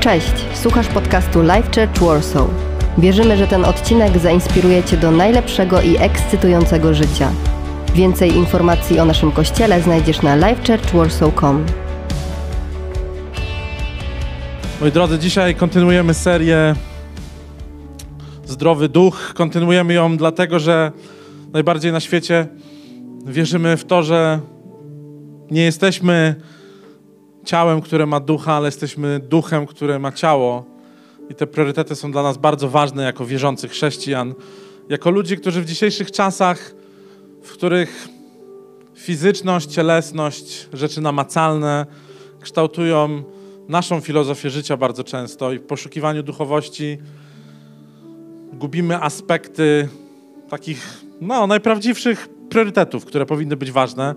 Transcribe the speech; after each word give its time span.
Cześć, 0.00 0.32
słuchasz 0.54 0.88
podcastu 0.88 1.42
Life 1.42 1.62
Church 1.62 2.00
Warsaw. 2.00 2.48
Wierzymy, 2.98 3.36
że 3.36 3.46
ten 3.46 3.64
odcinek 3.64 4.18
zainspiruje 4.18 4.84
Cię 4.84 4.96
do 4.96 5.10
najlepszego 5.10 5.82
i 5.82 5.96
ekscytującego 5.96 6.94
życia. 6.94 7.32
Więcej 7.94 8.36
informacji 8.36 9.00
o 9.00 9.04
naszym 9.04 9.32
kościele 9.32 9.82
znajdziesz 9.82 10.22
na 10.22 10.36
lifechurchwarsaw.com. 10.36 11.66
Moi 14.80 14.92
drodzy, 14.92 15.18
dzisiaj 15.18 15.54
kontynuujemy 15.54 16.14
serię 16.14 16.74
Zdrowy 18.44 18.88
Duch. 18.88 19.34
Kontynuujemy 19.34 19.94
ją 19.94 20.16
dlatego, 20.16 20.58
że 20.58 20.92
najbardziej 21.52 21.92
na 21.92 22.00
świecie 22.00 22.46
wierzymy 23.26 23.76
w 23.76 23.84
to, 23.84 24.02
że 24.02 24.40
nie 25.50 25.62
jesteśmy 25.62 26.34
ciałem, 27.44 27.80
które 27.80 28.06
ma 28.06 28.20
ducha, 28.20 28.54
ale 28.54 28.68
jesteśmy 28.68 29.20
duchem, 29.20 29.66
które 29.66 29.98
ma 29.98 30.12
ciało. 30.12 30.64
I 31.30 31.34
te 31.34 31.46
priorytety 31.46 31.96
są 31.96 32.12
dla 32.12 32.22
nas 32.22 32.38
bardzo 32.38 32.68
ważne 32.68 33.02
jako 33.02 33.26
wierzących 33.26 33.70
chrześcijan, 33.70 34.34
jako 34.88 35.10
ludzi, 35.10 35.36
którzy 35.36 35.62
w 35.62 35.64
dzisiejszych 35.64 36.10
czasach, 36.10 36.74
w 37.42 37.52
których 37.52 38.08
fizyczność, 38.94 39.66
cielesność, 39.66 40.68
rzeczy 40.72 41.00
namacalne 41.00 41.86
kształtują 42.40 43.22
naszą 43.68 44.00
filozofię 44.00 44.50
życia 44.50 44.76
bardzo 44.76 45.04
często 45.04 45.52
i 45.52 45.58
w 45.58 45.62
poszukiwaniu 45.62 46.22
duchowości 46.22 46.98
gubimy 48.52 49.00
aspekty 49.02 49.88
takich 50.48 51.04
no, 51.20 51.46
najprawdziwszych 51.46 52.28
priorytetów, 52.48 53.04
które 53.04 53.26
powinny 53.26 53.56
być 53.56 53.72
ważne. 53.72 54.14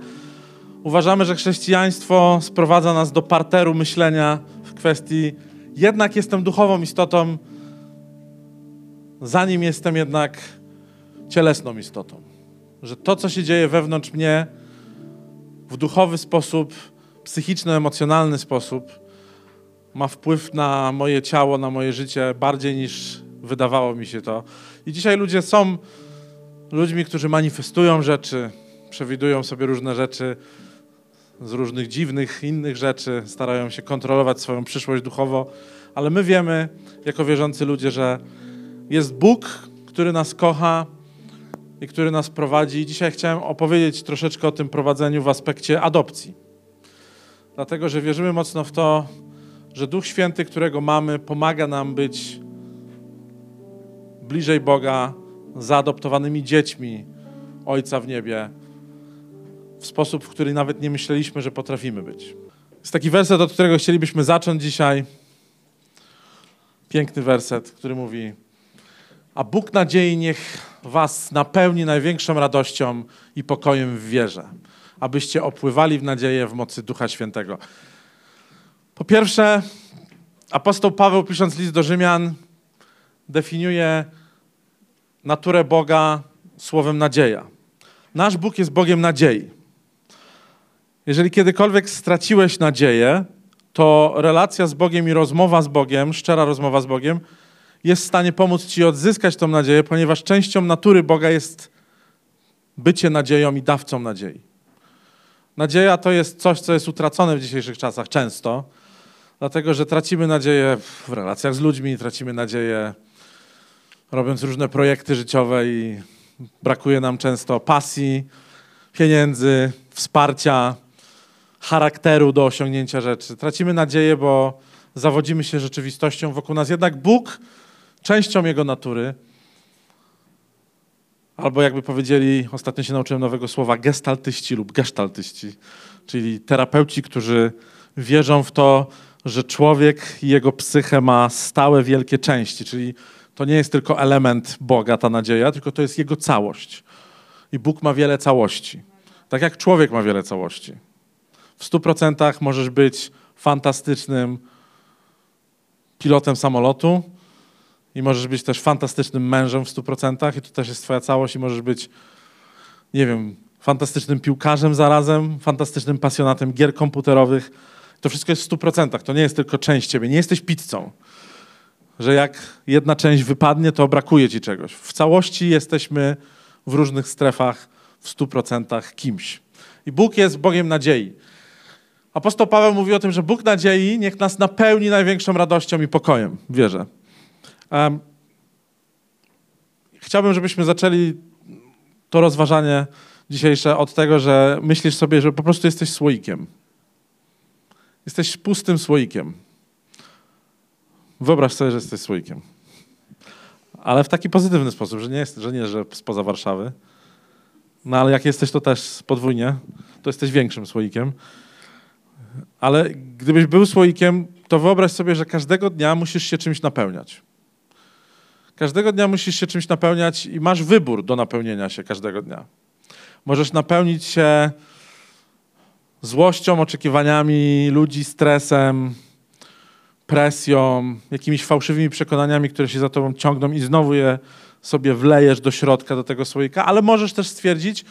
Uważamy, 0.83 1.25
że 1.25 1.35
chrześcijaństwo 1.35 2.39
sprowadza 2.41 2.93
nas 2.93 3.11
do 3.11 3.21
parteru 3.21 3.73
myślenia 3.73 4.39
w 4.63 4.73
kwestii 4.73 5.31
jednak 5.75 6.15
jestem 6.15 6.43
duchową 6.43 6.81
istotą, 6.81 7.37
zanim 9.21 9.63
jestem 9.63 9.95
jednak 9.95 10.37
cielesną 11.29 11.77
istotą. 11.77 12.21
Że 12.81 12.97
to, 12.97 13.15
co 13.15 13.29
się 13.29 13.43
dzieje 13.43 13.67
wewnątrz 13.67 14.13
mnie 14.13 14.47
w 15.69 15.77
duchowy 15.77 16.17
sposób, 16.17 16.73
psychiczno-emocjonalny 17.23 18.37
sposób, 18.37 18.99
ma 19.93 20.07
wpływ 20.07 20.53
na 20.53 20.91
moje 20.91 21.21
ciało, 21.21 21.57
na 21.57 21.69
moje 21.69 21.93
życie 21.93 22.33
bardziej 22.39 22.75
niż 22.75 23.21
wydawało 23.41 23.95
mi 23.95 24.05
się 24.05 24.21
to. 24.21 24.43
I 24.85 24.91
dzisiaj 24.91 25.17
ludzie 25.17 25.41
są 25.41 25.77
ludźmi, 26.71 27.05
którzy 27.05 27.29
manifestują 27.29 28.01
rzeczy, 28.01 28.49
przewidują 28.89 29.43
sobie 29.43 29.65
różne 29.65 29.95
rzeczy 29.95 30.35
z 31.41 31.53
różnych 31.53 31.87
dziwnych 31.87 32.43
innych 32.43 32.77
rzeczy, 32.77 33.23
starają 33.25 33.69
się 33.69 33.81
kontrolować 33.81 34.41
swoją 34.41 34.63
przyszłość 34.63 35.03
duchowo, 35.03 35.51
ale 35.95 36.09
my 36.09 36.23
wiemy, 36.23 36.69
jako 37.05 37.25
wierzący 37.25 37.65
ludzie, 37.65 37.91
że 37.91 38.19
jest 38.89 39.13
Bóg, 39.13 39.59
który 39.85 40.11
nas 40.13 40.35
kocha 40.35 40.85
i 41.81 41.87
który 41.87 42.11
nas 42.11 42.29
prowadzi. 42.29 42.79
I 42.79 42.85
dzisiaj 42.85 43.11
chciałem 43.11 43.37
opowiedzieć 43.37 44.03
troszeczkę 44.03 44.47
o 44.47 44.51
tym 44.51 44.69
prowadzeniu 44.69 45.23
w 45.23 45.27
aspekcie 45.27 45.81
adopcji. 45.81 46.33
Dlatego, 47.55 47.89
że 47.89 48.01
wierzymy 48.01 48.33
mocno 48.33 48.63
w 48.63 48.71
to, 48.71 49.07
że 49.73 49.87
Duch 49.87 50.05
Święty, 50.05 50.45
którego 50.45 50.81
mamy, 50.81 51.19
pomaga 51.19 51.67
nam 51.67 51.95
być 51.95 52.39
bliżej 54.21 54.59
Boga, 54.59 55.13
zaadoptowanymi 55.55 56.43
dziećmi 56.43 57.05
Ojca 57.65 57.99
w 57.99 58.07
niebie, 58.07 58.49
w 59.83 59.87
sposób, 59.87 60.23
w 60.23 60.29
który 60.29 60.53
nawet 60.53 60.81
nie 60.81 60.89
myśleliśmy, 60.89 61.41
że 61.41 61.51
potrafimy 61.51 62.03
być. 62.03 62.35
Jest 62.79 62.93
taki 62.93 63.09
werset, 63.09 63.41
od 63.41 63.53
którego 63.53 63.77
chcielibyśmy 63.77 64.23
zacząć 64.23 64.61
dzisiaj. 64.61 65.05
Piękny 66.89 67.21
werset, 67.21 67.71
który 67.71 67.95
mówi: 67.95 68.33
A 69.35 69.43
Bóg 69.43 69.73
nadziei 69.73 70.17
niech 70.17 70.57
Was 70.83 71.31
napełni 71.31 71.85
największą 71.85 72.33
radością 72.33 73.03
i 73.35 73.43
pokojem 73.43 73.97
w 73.97 74.09
wierze, 74.09 74.47
abyście 74.99 75.43
opływali 75.43 75.99
w 75.99 76.03
nadzieję 76.03 76.47
w 76.47 76.53
mocy 76.53 76.83
Ducha 76.83 77.07
Świętego. 77.07 77.57
Po 78.95 79.05
pierwsze, 79.05 79.61
apostoł 80.51 80.91
Paweł, 80.91 81.23
pisząc 81.23 81.59
list 81.59 81.71
do 81.71 81.83
Rzymian, 81.83 82.33
definiuje 83.29 84.05
naturę 85.23 85.63
Boga 85.63 86.23
słowem 86.57 86.97
nadzieja. 86.97 87.47
Nasz 88.15 88.37
Bóg 88.37 88.57
jest 88.57 88.71
Bogiem 88.71 89.01
nadziei. 89.01 89.62
Jeżeli 91.05 91.31
kiedykolwiek 91.31 91.89
straciłeś 91.89 92.59
nadzieję, 92.59 93.25
to 93.73 94.13
relacja 94.15 94.67
z 94.67 94.73
Bogiem 94.73 95.09
i 95.09 95.13
rozmowa 95.13 95.61
z 95.61 95.67
Bogiem, 95.67 96.13
szczera 96.13 96.45
rozmowa 96.45 96.81
z 96.81 96.85
Bogiem, 96.85 97.19
jest 97.83 98.03
w 98.03 98.07
stanie 98.07 98.33
pomóc 98.33 98.65
Ci 98.65 98.83
odzyskać 98.83 99.35
tą 99.35 99.47
nadzieję, 99.47 99.83
ponieważ 99.83 100.23
częścią 100.23 100.61
natury 100.61 101.03
Boga 101.03 101.29
jest 101.29 101.71
bycie 102.77 103.09
nadzieją 103.09 103.55
i 103.55 103.61
dawcą 103.61 103.99
nadziei. 103.99 104.41
Nadzieja 105.57 105.97
to 105.97 106.11
jest 106.11 106.41
coś, 106.41 106.61
co 106.61 106.73
jest 106.73 106.87
utracone 106.87 107.37
w 107.37 107.41
dzisiejszych 107.41 107.77
czasach 107.77 108.09
często, 108.09 108.63
dlatego 109.39 109.73
że 109.73 109.85
tracimy 109.85 110.27
nadzieję 110.27 110.77
w 111.07 111.13
relacjach 111.13 111.55
z 111.55 111.59
ludźmi, 111.59 111.97
tracimy 111.97 112.33
nadzieję 112.33 112.93
robiąc 114.11 114.43
różne 114.43 114.69
projekty 114.69 115.15
życiowe 115.15 115.67
i 115.67 116.01
brakuje 116.63 116.99
nam 116.99 117.17
często 117.17 117.59
pasji, 117.59 118.23
pieniędzy, 118.93 119.71
wsparcia, 119.89 120.75
charakteru 121.63 122.33
do 122.33 122.45
osiągnięcia 122.45 123.01
rzeczy. 123.01 123.37
Tracimy 123.37 123.73
nadzieję, 123.73 124.17
bo 124.17 124.59
zawodzimy 124.95 125.43
się 125.43 125.59
rzeczywistością 125.59 126.33
wokół 126.33 126.55
nas. 126.55 126.69
Jednak 126.69 127.01
Bóg, 127.01 127.39
częścią 128.01 128.45
Jego 128.45 128.63
natury, 128.63 129.13
albo 131.37 131.61
jakby 131.61 131.81
powiedzieli, 131.81 132.47
ostatnio 132.51 132.83
się 132.83 132.93
nauczyłem 132.93 133.21
nowego 133.21 133.47
słowa, 133.47 133.77
gestaltyści 133.77 134.55
lub 134.55 134.71
gestaltyści, 134.71 135.53
czyli 136.05 136.39
terapeuci, 136.39 137.01
którzy 137.01 137.51
wierzą 137.97 138.43
w 138.43 138.51
to, 138.51 138.87
że 139.25 139.43
człowiek 139.43 140.23
i 140.23 140.27
jego 140.27 140.51
psychę 140.51 141.01
ma 141.01 141.29
stałe 141.29 141.83
wielkie 141.83 142.19
części, 142.19 142.65
czyli 142.65 142.93
to 143.35 143.45
nie 143.45 143.55
jest 143.55 143.71
tylko 143.71 144.01
element 144.01 144.57
Boga, 144.61 144.97
ta 144.97 145.09
nadzieja, 145.09 145.51
tylko 145.51 145.71
to 145.71 145.81
jest 145.81 145.97
Jego 145.97 146.15
całość. 146.15 146.83
I 147.51 147.59
Bóg 147.59 147.81
ma 147.81 147.93
wiele 147.93 148.17
całości. 148.17 148.81
Tak 149.29 149.41
jak 149.41 149.57
człowiek 149.57 149.91
ma 149.91 150.03
wiele 150.03 150.23
całości. 150.23 150.73
W 151.63 151.65
stu 151.65 151.79
procentach 151.79 152.41
możesz 152.41 152.69
być 152.69 153.11
fantastycznym 153.35 154.37
pilotem 155.99 156.35
samolotu 156.35 157.03
i 157.95 158.01
możesz 158.01 158.27
być 158.27 158.43
też 158.43 158.61
fantastycznym 158.61 159.29
mężem 159.29 159.65
w 159.65 159.69
stu 159.69 159.83
procentach 159.83 160.35
i 160.37 160.41
to 160.41 160.49
też 160.49 160.67
jest 160.67 160.83
twoja 160.83 161.01
całość 161.01 161.35
i 161.35 161.39
możesz 161.39 161.61
być, 161.61 161.89
nie 162.93 163.07
wiem, 163.07 163.35
fantastycznym 163.59 164.19
piłkarzem 164.19 164.75
zarazem, 164.75 165.39
fantastycznym 165.39 165.97
pasjonatem 165.97 166.53
gier 166.53 166.73
komputerowych. 166.73 167.51
To 168.01 168.09
wszystko 168.09 168.31
jest 168.31 168.41
w 168.41 168.45
stu 168.45 168.57
procentach. 168.57 169.03
To 169.03 169.13
nie 169.13 169.21
jest 169.21 169.35
tylko 169.35 169.57
część 169.57 169.89
ciebie. 169.89 170.09
Nie 170.09 170.15
jesteś 170.15 170.41
pizzą 170.41 170.91
że 171.99 172.13
jak 172.13 172.37
jedna 172.67 172.95
część 172.95 173.23
wypadnie, 173.23 173.71
to 173.71 173.87
brakuje 173.87 174.29
ci 174.29 174.41
czegoś. 174.41 174.73
W 174.73 174.93
całości 174.93 175.49
jesteśmy 175.49 176.17
w 176.67 176.73
różnych 176.73 177.07
strefach 177.07 177.69
w 177.99 178.09
stu 178.09 178.27
procentach 178.27 178.95
kimś. 178.95 179.41
I 179.85 179.91
Bóg 179.91 180.17
jest 180.17 180.37
Bogiem 180.37 180.67
nadziei. 180.67 181.13
Apostoł 182.13 182.47
Paweł 182.47 182.73
mówi 182.73 182.93
o 182.93 182.99
tym, 182.99 183.11
że 183.11 183.23
Bóg 183.23 183.43
nadziei 183.43 183.99
niech 183.99 184.19
nas 184.19 184.39
napełni 184.39 184.89
największą 184.89 185.33
radością 185.33 185.81
i 185.81 185.87
pokojem. 185.87 186.37
Wierzę. 186.49 186.85
Um, 187.71 187.99
chciałbym, 189.95 190.33
żebyśmy 190.33 190.65
zaczęli 190.65 191.13
to 192.09 192.21
rozważanie 192.21 192.85
dzisiejsze 193.29 193.77
od 193.77 193.93
tego, 193.93 194.19
że 194.19 194.59
myślisz 194.61 194.95
sobie, 194.95 195.21
że 195.21 195.31
po 195.31 195.43
prostu 195.43 195.67
jesteś 195.67 195.89
słoikiem. 195.89 196.47
Jesteś 198.05 198.37
pustym 198.37 198.77
słoikiem. 198.77 199.33
Wyobraź 201.21 201.53
sobie, 201.53 201.71
że 201.71 201.77
jesteś 201.77 202.01
słoikiem. 202.01 202.41
Ale 203.83 204.03
w 204.03 204.09
taki 204.09 204.29
pozytywny 204.29 204.71
sposób, 204.71 204.99
że 204.99 205.09
nie, 205.09 205.17
jest, 205.17 205.37
że 205.37 205.51
nie, 205.51 205.67
że 205.67 205.85
spoza 205.91 206.23
Warszawy. 206.23 206.71
No 207.85 207.97
ale 207.97 208.11
jak 208.11 208.25
jesteś 208.25 208.51
to 208.51 208.61
też 208.61 209.03
podwójnie, 209.07 209.55
to 210.01 210.09
jesteś 210.09 210.31
większym 210.31 210.65
słoikiem. 210.65 211.11
Ale 212.59 212.89
gdybyś 212.89 213.45
był 213.45 213.65
słoikiem, 213.65 214.27
to 214.47 214.59
wyobraź 214.59 214.91
sobie, 214.91 215.15
że 215.15 215.25
każdego 215.25 215.69
dnia 215.69 215.95
musisz 215.95 216.23
się 216.23 216.37
czymś 216.37 216.61
napełniać. 216.61 217.21
Każdego 218.55 218.91
dnia 218.91 219.07
musisz 219.07 219.35
się 219.35 219.47
czymś 219.47 219.67
napełniać 219.67 220.25
i 220.25 220.39
masz 220.39 220.63
wybór 220.63 221.03
do 221.05 221.15
napełnienia 221.15 221.69
się 221.69 221.83
każdego 221.83 222.21
dnia. 222.21 222.45
Możesz 223.25 223.53
napełnić 223.53 224.03
się 224.03 224.51
złością, 226.01 226.61
oczekiwaniami 226.61 227.69
ludzi, 227.71 228.03
stresem, 228.03 228.93
presją, 230.07 230.95
jakimiś 231.11 231.45
fałszywymi 231.45 231.89
przekonaniami, 231.89 232.49
które 232.49 232.67
się 232.67 232.79
za 232.79 232.89
tobą 232.89 233.13
ciągną 233.13 233.51
i 233.51 233.59
znowu 233.59 233.93
je 233.93 234.19
sobie 234.61 234.93
wlejesz 234.93 235.41
do 235.41 235.51
środka, 235.51 235.95
do 235.95 236.03
tego 236.03 236.25
słoika, 236.25 236.65
ale 236.65 236.81
możesz 236.81 237.13
też 237.13 237.27
stwierdzić, 237.27 237.85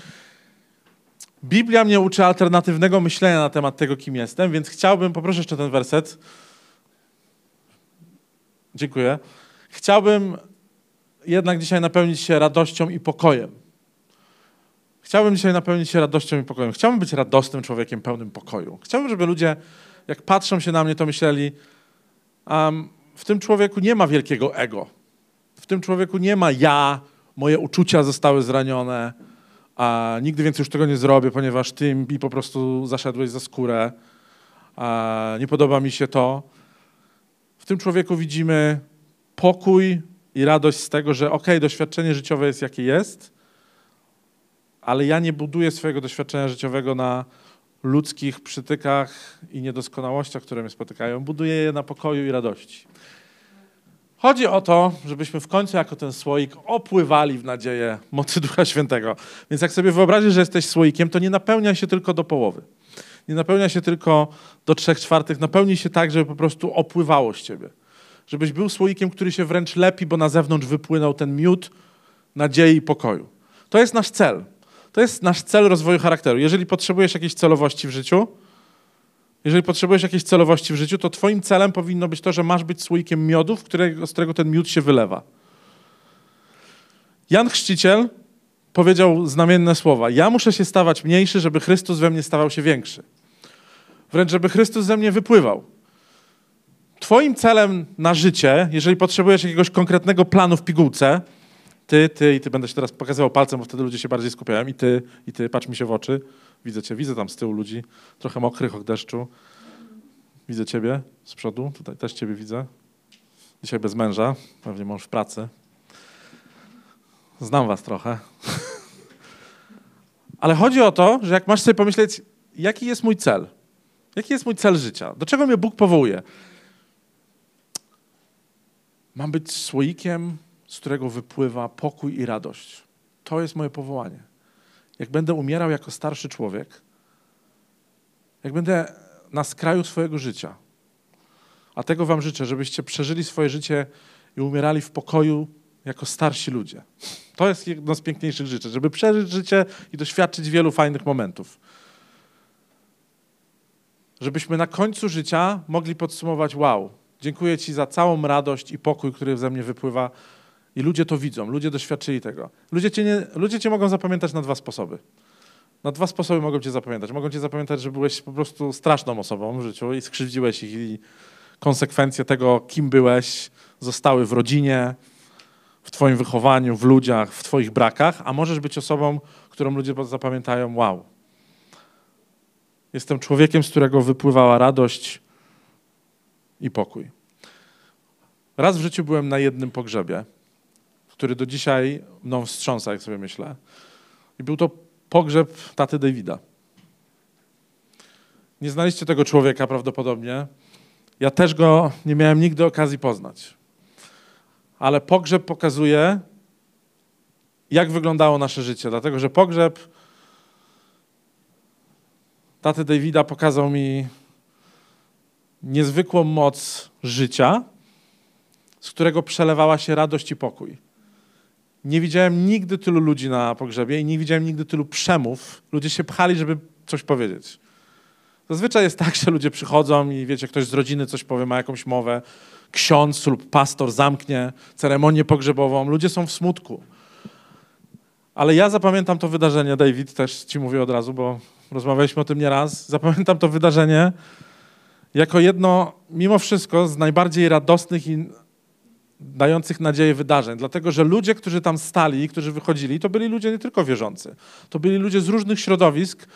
Biblia 1.44 1.84
mnie 1.84 2.00
uczy 2.00 2.24
alternatywnego 2.24 3.00
myślenia 3.00 3.38
na 3.38 3.50
temat 3.50 3.76
tego, 3.76 3.96
kim 3.96 4.16
jestem, 4.16 4.52
więc 4.52 4.68
chciałbym, 4.68 5.12
poproszę 5.12 5.38
jeszcze 5.38 5.56
ten 5.56 5.70
werset, 5.70 6.18
Dziękuję. 8.74 9.18
Chciałbym 9.68 10.36
jednak 11.26 11.58
dzisiaj 11.58 11.80
napełnić 11.80 12.20
się 12.20 12.38
radością 12.38 12.88
i 12.88 13.00
pokojem. 13.00 13.50
Chciałbym 15.00 15.36
dzisiaj 15.36 15.52
napełnić 15.52 15.90
się 15.90 16.00
radością 16.00 16.40
i 16.40 16.42
pokojem. 16.42 16.72
Chciałbym 16.72 17.00
być 17.00 17.12
radosnym 17.12 17.62
człowiekiem 17.62 18.02
pełnym 18.02 18.30
pokoju. 18.30 18.78
Chciałbym, 18.82 19.10
żeby 19.10 19.26
ludzie, 19.26 19.56
jak 20.08 20.22
patrzą 20.22 20.60
się 20.60 20.72
na 20.72 20.84
mnie, 20.84 20.94
to 20.94 21.06
myśleli, 21.06 21.52
um, 22.46 22.88
w 23.14 23.24
tym 23.24 23.38
człowieku 23.38 23.80
nie 23.80 23.94
ma 23.94 24.06
wielkiego 24.06 24.56
ego. 24.56 24.86
W 25.54 25.66
tym 25.66 25.80
człowieku 25.80 26.18
nie 26.18 26.36
ma 26.36 26.50
ja, 26.50 27.00
moje 27.36 27.58
uczucia 27.58 28.02
zostały 28.02 28.42
zranione, 28.42 29.12
a 29.82 30.19
nigdy 30.23 30.43
więcej 30.43 30.61
już 30.61 30.69
tego 30.69 30.87
nie 30.87 30.96
zrobię, 30.96 31.31
ponieważ 31.31 31.73
ty 31.73 31.94
mi 31.94 32.19
po 32.19 32.31
prostu 32.31 32.87
zaszedłeś 32.87 33.31
za 33.31 33.40
skórę, 33.40 33.93
a 34.76 35.37
nie 35.40 35.46
podoba 35.46 35.81
mi 35.81 35.90
się 35.90 36.08
to. 36.08 36.43
W 37.58 37.67
tym 37.67 37.79
człowieku 37.79 38.17
widzimy 38.17 38.81
pokój 39.37 40.02
i 40.34 40.44
radość 40.44 40.79
z 40.79 40.88
tego, 40.88 41.14
że 41.14 41.31
ok, 41.31 41.46
doświadczenie 41.61 42.14
życiowe 42.14 42.46
jest 42.46 42.62
jakie 42.62 42.82
jest, 42.82 43.32
ale 44.81 45.06
ja 45.06 45.19
nie 45.19 45.32
buduję 45.32 45.70
swojego 45.70 46.00
doświadczenia 46.00 46.49
życiowego 46.49 46.94
na 46.94 47.25
ludzkich 47.82 48.40
przytykach 48.40 49.38
i 49.52 49.62
niedoskonałościach, 49.62 50.43
które 50.43 50.62
mnie 50.62 50.70
spotykają. 50.70 51.20
Buduję 51.20 51.55
je 51.55 51.73
na 51.73 51.82
pokoju 51.82 52.26
i 52.26 52.31
radości. 52.31 52.87
Chodzi 54.22 54.46
o 54.46 54.60
to, 54.60 54.92
żebyśmy 55.06 55.40
w 55.40 55.48
końcu 55.48 55.76
jako 55.76 55.96
ten 55.96 56.12
słoik 56.12 56.56
opływali 56.66 57.38
w 57.38 57.44
nadzieję 57.44 57.98
mocy 58.12 58.40
Ducha 58.40 58.64
Świętego. 58.64 59.16
Więc 59.50 59.62
jak 59.62 59.72
sobie 59.72 59.92
wyobrazisz, 59.92 60.34
że 60.34 60.40
jesteś 60.40 60.66
słoikiem, 60.66 61.08
to 61.08 61.19
nie 61.19 61.30
napełnia 61.30 61.74
się 61.74 61.86
tylko 61.86 62.14
do 62.14 62.24
połowy. 62.24 62.62
Nie 63.28 63.34
napełnia 63.34 63.69
się 63.69 63.80
tylko 63.80 64.28
do 64.66 64.74
trzech 64.74 65.00
czwartych, 65.00 65.40
napełni 65.40 65.76
się 65.76 65.90
tak, 65.90 66.10
żeby 66.10 66.24
po 66.24 66.36
prostu 66.36 66.74
opływało 66.74 67.34
z 67.34 67.42
ciebie. 67.42 67.69
Żebyś 68.26 68.52
był 68.52 68.69
słoikiem, 68.69 69.10
który 69.10 69.32
się 69.32 69.44
wręcz 69.44 69.76
lepi, 69.76 70.06
bo 70.06 70.16
na 70.16 70.28
zewnątrz 70.28 70.66
wypłynął 70.66 71.14
ten 71.14 71.36
miód 71.36 71.70
nadziei 72.36 72.76
i 72.76 72.82
pokoju. 72.82 73.28
To 73.69 73.78
jest 73.78 73.94
nasz 73.94 74.10
cel. 74.10 74.44
To 74.92 75.00
jest 75.00 75.22
nasz 75.22 75.42
cel 75.42 75.69
rozwoju 75.69 75.98
charakteru. 75.98 76.38
Jeżeli 76.38 76.66
potrzebujesz 76.66 77.14
jakiejś 77.14 77.34
celowości 77.34 77.88
w 77.88 77.90
życiu, 77.90 78.28
jeżeli 79.44 79.62
potrzebujesz 79.62 80.02
jakiejś 80.02 80.22
celowości 80.22 80.72
w 80.72 80.76
życiu, 80.76 80.98
to 80.98 81.10
twoim 81.10 81.40
celem 81.40 81.72
powinno 81.72 82.08
być 82.08 82.20
to, 82.20 82.32
że 82.32 82.42
masz 82.42 82.64
być 82.64 82.82
słoikiem 82.82 83.26
miodu, 83.26 83.56
z 84.06 84.10
którego 84.10 84.34
ten 84.34 84.50
miód 84.50 84.68
się 84.68 84.80
wylewa. 84.80 85.22
Jan 87.30 87.48
Chrzciciel 87.48 88.08
powiedział 88.72 89.26
znamienne 89.26 89.74
słowa. 89.74 90.10
Ja 90.10 90.30
muszę 90.30 90.52
się 90.52 90.64
stawać 90.64 91.04
mniejszy, 91.04 91.40
żeby 91.40 91.60
Chrystus 91.60 91.98
we 91.98 92.10
mnie 92.10 92.22
stawał 92.22 92.50
się 92.50 92.62
większy. 92.62 93.02
Wręcz, 94.12 94.30
żeby 94.30 94.48
Chrystus 94.48 94.86
ze 94.86 94.96
mnie 94.96 95.12
wypływał. 95.12 95.64
Twoim 97.00 97.34
celem 97.34 97.86
na 97.98 98.14
życie, 98.14 98.68
jeżeli 98.72 98.96
potrzebujesz 98.96 99.44
jakiegoś 99.44 99.70
konkretnego 99.70 100.24
planu 100.24 100.56
w 100.56 100.62
pigułce, 100.62 101.20
ty, 101.86 102.08
ty 102.08 102.34
i 102.34 102.40
ty, 102.40 102.50
będę 102.50 102.68
się 102.68 102.74
teraz 102.74 102.92
pokazywał 102.92 103.30
palcem, 103.30 103.58
bo 103.58 103.64
wtedy 103.64 103.82
ludzie 103.82 103.98
się 103.98 104.08
bardziej 104.08 104.30
skupiają, 104.30 104.66
i 104.66 104.74
ty, 104.74 105.02
i 105.26 105.32
ty, 105.32 105.48
patrz 105.48 105.68
mi 105.68 105.76
się 105.76 105.84
w 105.84 105.92
oczy, 105.92 106.20
widzę 106.64 106.82
cię, 106.82 106.96
widzę 106.96 107.14
tam 107.14 107.28
z 107.28 107.36
tyłu 107.36 107.52
ludzi, 107.52 107.82
trochę 108.18 108.40
mokrych 108.40 108.74
od 108.74 108.84
deszczu, 108.84 109.28
widzę 110.48 110.66
ciebie 110.66 111.00
z 111.24 111.34
przodu, 111.34 111.72
tutaj 111.74 111.96
też 111.96 112.12
ciebie 112.12 112.34
widzę, 112.34 112.66
dzisiaj 113.62 113.80
bez 113.80 113.94
męża, 113.94 114.34
pewnie 114.62 114.84
mąż 114.84 115.02
w 115.04 115.08
pracy, 115.08 115.48
znam 117.40 117.66
was 117.66 117.82
trochę, 117.82 118.18
ale 120.40 120.54
chodzi 120.54 120.80
o 120.80 120.92
to, 120.92 121.18
że 121.22 121.34
jak 121.34 121.48
masz 121.48 121.60
sobie 121.60 121.74
pomyśleć, 121.74 122.22
jaki 122.56 122.86
jest 122.86 123.04
mój 123.04 123.16
cel, 123.16 123.46
jaki 124.16 124.32
jest 124.32 124.46
mój 124.46 124.54
cel 124.54 124.76
życia, 124.76 125.14
do 125.16 125.26
czego 125.26 125.46
mnie 125.46 125.56
Bóg 125.56 125.76
powołuje, 125.76 126.22
mam 129.14 129.30
być 129.30 129.52
słoikiem 129.52 130.36
z 130.72 130.80
którego 130.80 131.10
wypływa 131.10 131.68
pokój 131.68 132.18
i 132.18 132.26
radość. 132.26 132.82
To 133.24 133.40
jest 133.40 133.56
moje 133.56 133.70
powołanie. 133.70 134.22
Jak 134.98 135.10
będę 135.10 135.34
umierał 135.34 135.70
jako 135.70 135.90
starszy 135.90 136.28
człowiek, 136.28 136.82
jak 138.44 138.52
będę 138.52 138.92
na 139.32 139.44
skraju 139.44 139.84
swojego 139.84 140.18
życia, 140.18 140.54
a 141.74 141.82
tego 141.82 142.06
Wam 142.06 142.22
życzę, 142.22 142.46
żebyście 142.46 142.82
przeżyli 142.82 143.24
swoje 143.24 143.48
życie 143.48 143.86
i 144.36 144.40
umierali 144.40 144.80
w 144.80 144.90
pokoju 144.90 145.48
jako 145.84 146.06
starsi 146.06 146.50
ludzie. 146.50 146.82
To 147.36 147.48
jest 147.48 147.68
jedno 147.68 147.94
z 147.94 148.00
piękniejszych 148.00 148.46
życzeń, 148.46 148.72
żeby 148.72 148.90
przeżyć 148.90 149.30
życie 149.30 149.64
i 149.92 149.96
doświadczyć 149.96 150.50
wielu 150.50 150.72
fajnych 150.72 151.06
momentów. 151.06 151.60
Żebyśmy 154.20 154.56
na 154.56 154.66
końcu 154.66 155.08
życia 155.08 155.60
mogli 155.68 155.94
podsumować: 155.94 156.56
Wow, 156.56 156.90
dziękuję 157.20 157.58
Ci 157.58 157.72
za 157.72 157.86
całą 157.86 158.22
radość 158.22 158.72
i 158.72 158.78
pokój, 158.78 159.12
który 159.12 159.36
ze 159.36 159.50
mnie 159.50 159.62
wypływa 159.62 160.10
i 160.76 160.82
ludzie 160.82 161.04
to 161.04 161.19
widzą, 161.19 161.50
ludzie 161.50 161.70
doświadczyli 161.70 162.20
tego. 162.20 162.50
Ludzie 162.72 162.90
cię, 162.90 163.04
nie, 163.04 163.26
ludzie 163.34 163.60
cię 163.60 163.70
mogą 163.70 163.88
zapamiętać 163.88 164.32
na 164.32 164.42
dwa 164.42 164.54
sposoby. 164.54 164.98
Na 165.84 165.92
dwa 165.92 166.06
sposoby 166.06 166.40
mogą 166.40 166.60
cię 166.60 166.70
zapamiętać. 166.70 167.12
Mogą 167.12 167.30
cię 167.30 167.40
zapamiętać, 167.40 167.80
że 167.80 167.90
byłeś 167.90 168.22
po 168.22 168.32
prostu 168.32 168.72
straszną 168.72 169.19
osobą 169.19 169.58
w 169.58 169.62
życiu 169.62 169.92
i 169.92 170.00
skrzywdziłeś 170.00 170.62
ich 170.62 170.72
i 170.72 170.98
konsekwencje 171.58 172.24
tego, 172.24 172.60
kim 172.60 172.90
byłeś, 172.90 173.50
zostały 173.80 174.26
w 174.26 174.32
rodzinie, 174.32 174.94
w 175.82 175.90
twoim 175.90 176.16
wychowaniu, 176.16 176.76
w 176.76 176.82
ludziach, 176.82 177.32
w 177.32 177.44
twoich 177.44 177.70
brakach, 177.70 178.22
a 178.24 178.32
możesz 178.32 178.60
być 178.60 178.78
osobą, 178.78 179.20
którą 179.50 179.70
ludzie 179.70 179.94
zapamiętają, 180.04 180.76
wow. 180.76 181.04
Jestem 182.92 183.19
człowiekiem, 183.19 183.62
z 183.62 183.70
którego 183.70 184.00
wypływała 184.00 184.58
radość 184.58 185.20
i 186.60 186.70
pokój. 186.70 187.10
Raz 188.56 188.78
w 188.78 188.80
życiu 188.80 189.04
byłem 189.04 189.28
na 189.28 189.38
jednym 189.38 189.70
pogrzebie 189.70 190.24
który 191.22 191.36
do 191.36 191.46
dzisiaj 191.46 192.04
mną 192.22 192.46
wstrząsa, 192.46 192.92
jak 192.92 193.02
sobie 193.02 193.19
myślę. 193.19 193.56
I 194.40 194.42
był 194.42 194.56
to 194.56 194.70
pogrzeb 195.08 195.74
taty 195.74 195.98
Davida. 195.98 196.38
Nie 198.60 198.70
znaliście 198.70 199.06
tego 199.06 199.24
człowieka 199.24 199.66
prawdopodobnie. 199.66 200.46
Ja 201.20 201.30
też 201.30 201.54
go 201.54 201.92
nie 202.06 202.14
miałem 202.14 202.40
nigdy 202.40 202.64
okazji 202.64 202.98
poznać. 202.98 203.54
Ale 204.78 205.00
pogrzeb 205.00 205.44
pokazuje, 205.44 206.20
jak 207.70 207.90
wyglądało 207.90 208.38
nasze 208.38 208.62
życie. 208.62 208.90
Dlatego, 208.90 209.19
że 209.19 209.30
pogrzeb 209.30 209.78
taty 212.60 212.84
Davida 212.84 213.24
pokazał 213.24 213.70
mi 213.70 214.06
niezwykłą 215.62 216.24
moc 216.24 216.91
życia, 217.02 217.64
z 218.81 218.91
którego 218.91 219.22
przelewała 219.22 219.79
się 219.79 219.94
radość 219.94 220.31
i 220.31 220.36
pokój. 220.36 220.92
Nie 221.84 222.01
widziałem 222.01 222.46
nigdy 222.46 222.79
tylu 222.79 223.01
ludzi 223.01 223.31
na 223.31 223.55
pogrzebie 223.55 224.01
i 224.01 224.05
nie 224.05 224.19
widziałem 224.19 224.44
nigdy 224.44 224.65
tylu 224.65 224.84
przemów. 224.84 225.62
Ludzie 225.72 225.91
się 225.91 226.05
pchali, 226.05 226.36
żeby 226.36 226.58
coś 226.86 227.03
powiedzieć. 227.03 227.60
Zazwyczaj 228.51 228.84
jest 228.84 228.98
tak, 228.98 229.15
że 229.24 229.31
ludzie 229.31 229.51
przychodzą 229.51 230.10
i 230.10 230.27
wiecie, 230.27 230.48
ktoś 230.48 230.65
z 230.65 230.74
rodziny 230.74 231.06
coś 231.06 231.24
powie, 231.24 231.46
ma 231.46 231.56
jakąś 231.56 231.86
mowę, 231.86 232.22
ksiądz 232.70 233.27
lub 233.27 233.51
pastor 233.51 233.93
zamknie 233.93 234.53
ceremonię 234.74 235.24
pogrzebową, 235.24 235.89
ludzie 235.89 236.08
są 236.08 236.27
w 236.27 236.32
smutku. 236.32 236.82
Ale 238.34 238.55
ja 238.55 238.70
zapamiętam 238.70 239.19
to 239.19 239.29
wydarzenie, 239.29 239.77
David, 239.77 240.15
też 240.15 240.44
ci 240.44 240.58
mówię 240.58 240.82
od 240.82 240.91
razu, 240.91 241.15
bo 241.15 241.39
rozmawialiśmy 241.70 242.22
o 242.22 242.24
tym 242.24 242.39
nieraz. 242.39 242.89
Zapamiętam 242.89 243.39
to 243.39 243.48
wydarzenie 243.48 244.12
jako 245.15 245.41
jedno, 245.41 245.93
mimo 246.10 246.39
wszystko, 246.39 246.89
z 246.89 246.96
najbardziej 246.96 247.48
radosnych 247.48 248.06
i 248.06 248.24
dających 249.22 249.81
nadzieję 249.81 250.14
wydarzeń, 250.14 250.58
dlatego 250.58 250.93
że 250.93 251.05
ludzie, 251.05 251.34
którzy 251.34 251.60
tam 251.60 251.79
stali, 251.79 252.29
którzy 252.29 252.52
wychodzili, 252.52 253.00
to 253.00 253.08
byli 253.08 253.29
ludzie 253.29 253.50
nie 253.50 253.58
tylko 253.58 253.84
wierzący, 253.84 254.36
to 254.70 254.79
byli 254.79 254.96
ludzie 254.96 255.20
z 255.20 255.29
różnych 255.29 255.60
środowisk, 255.60 256.26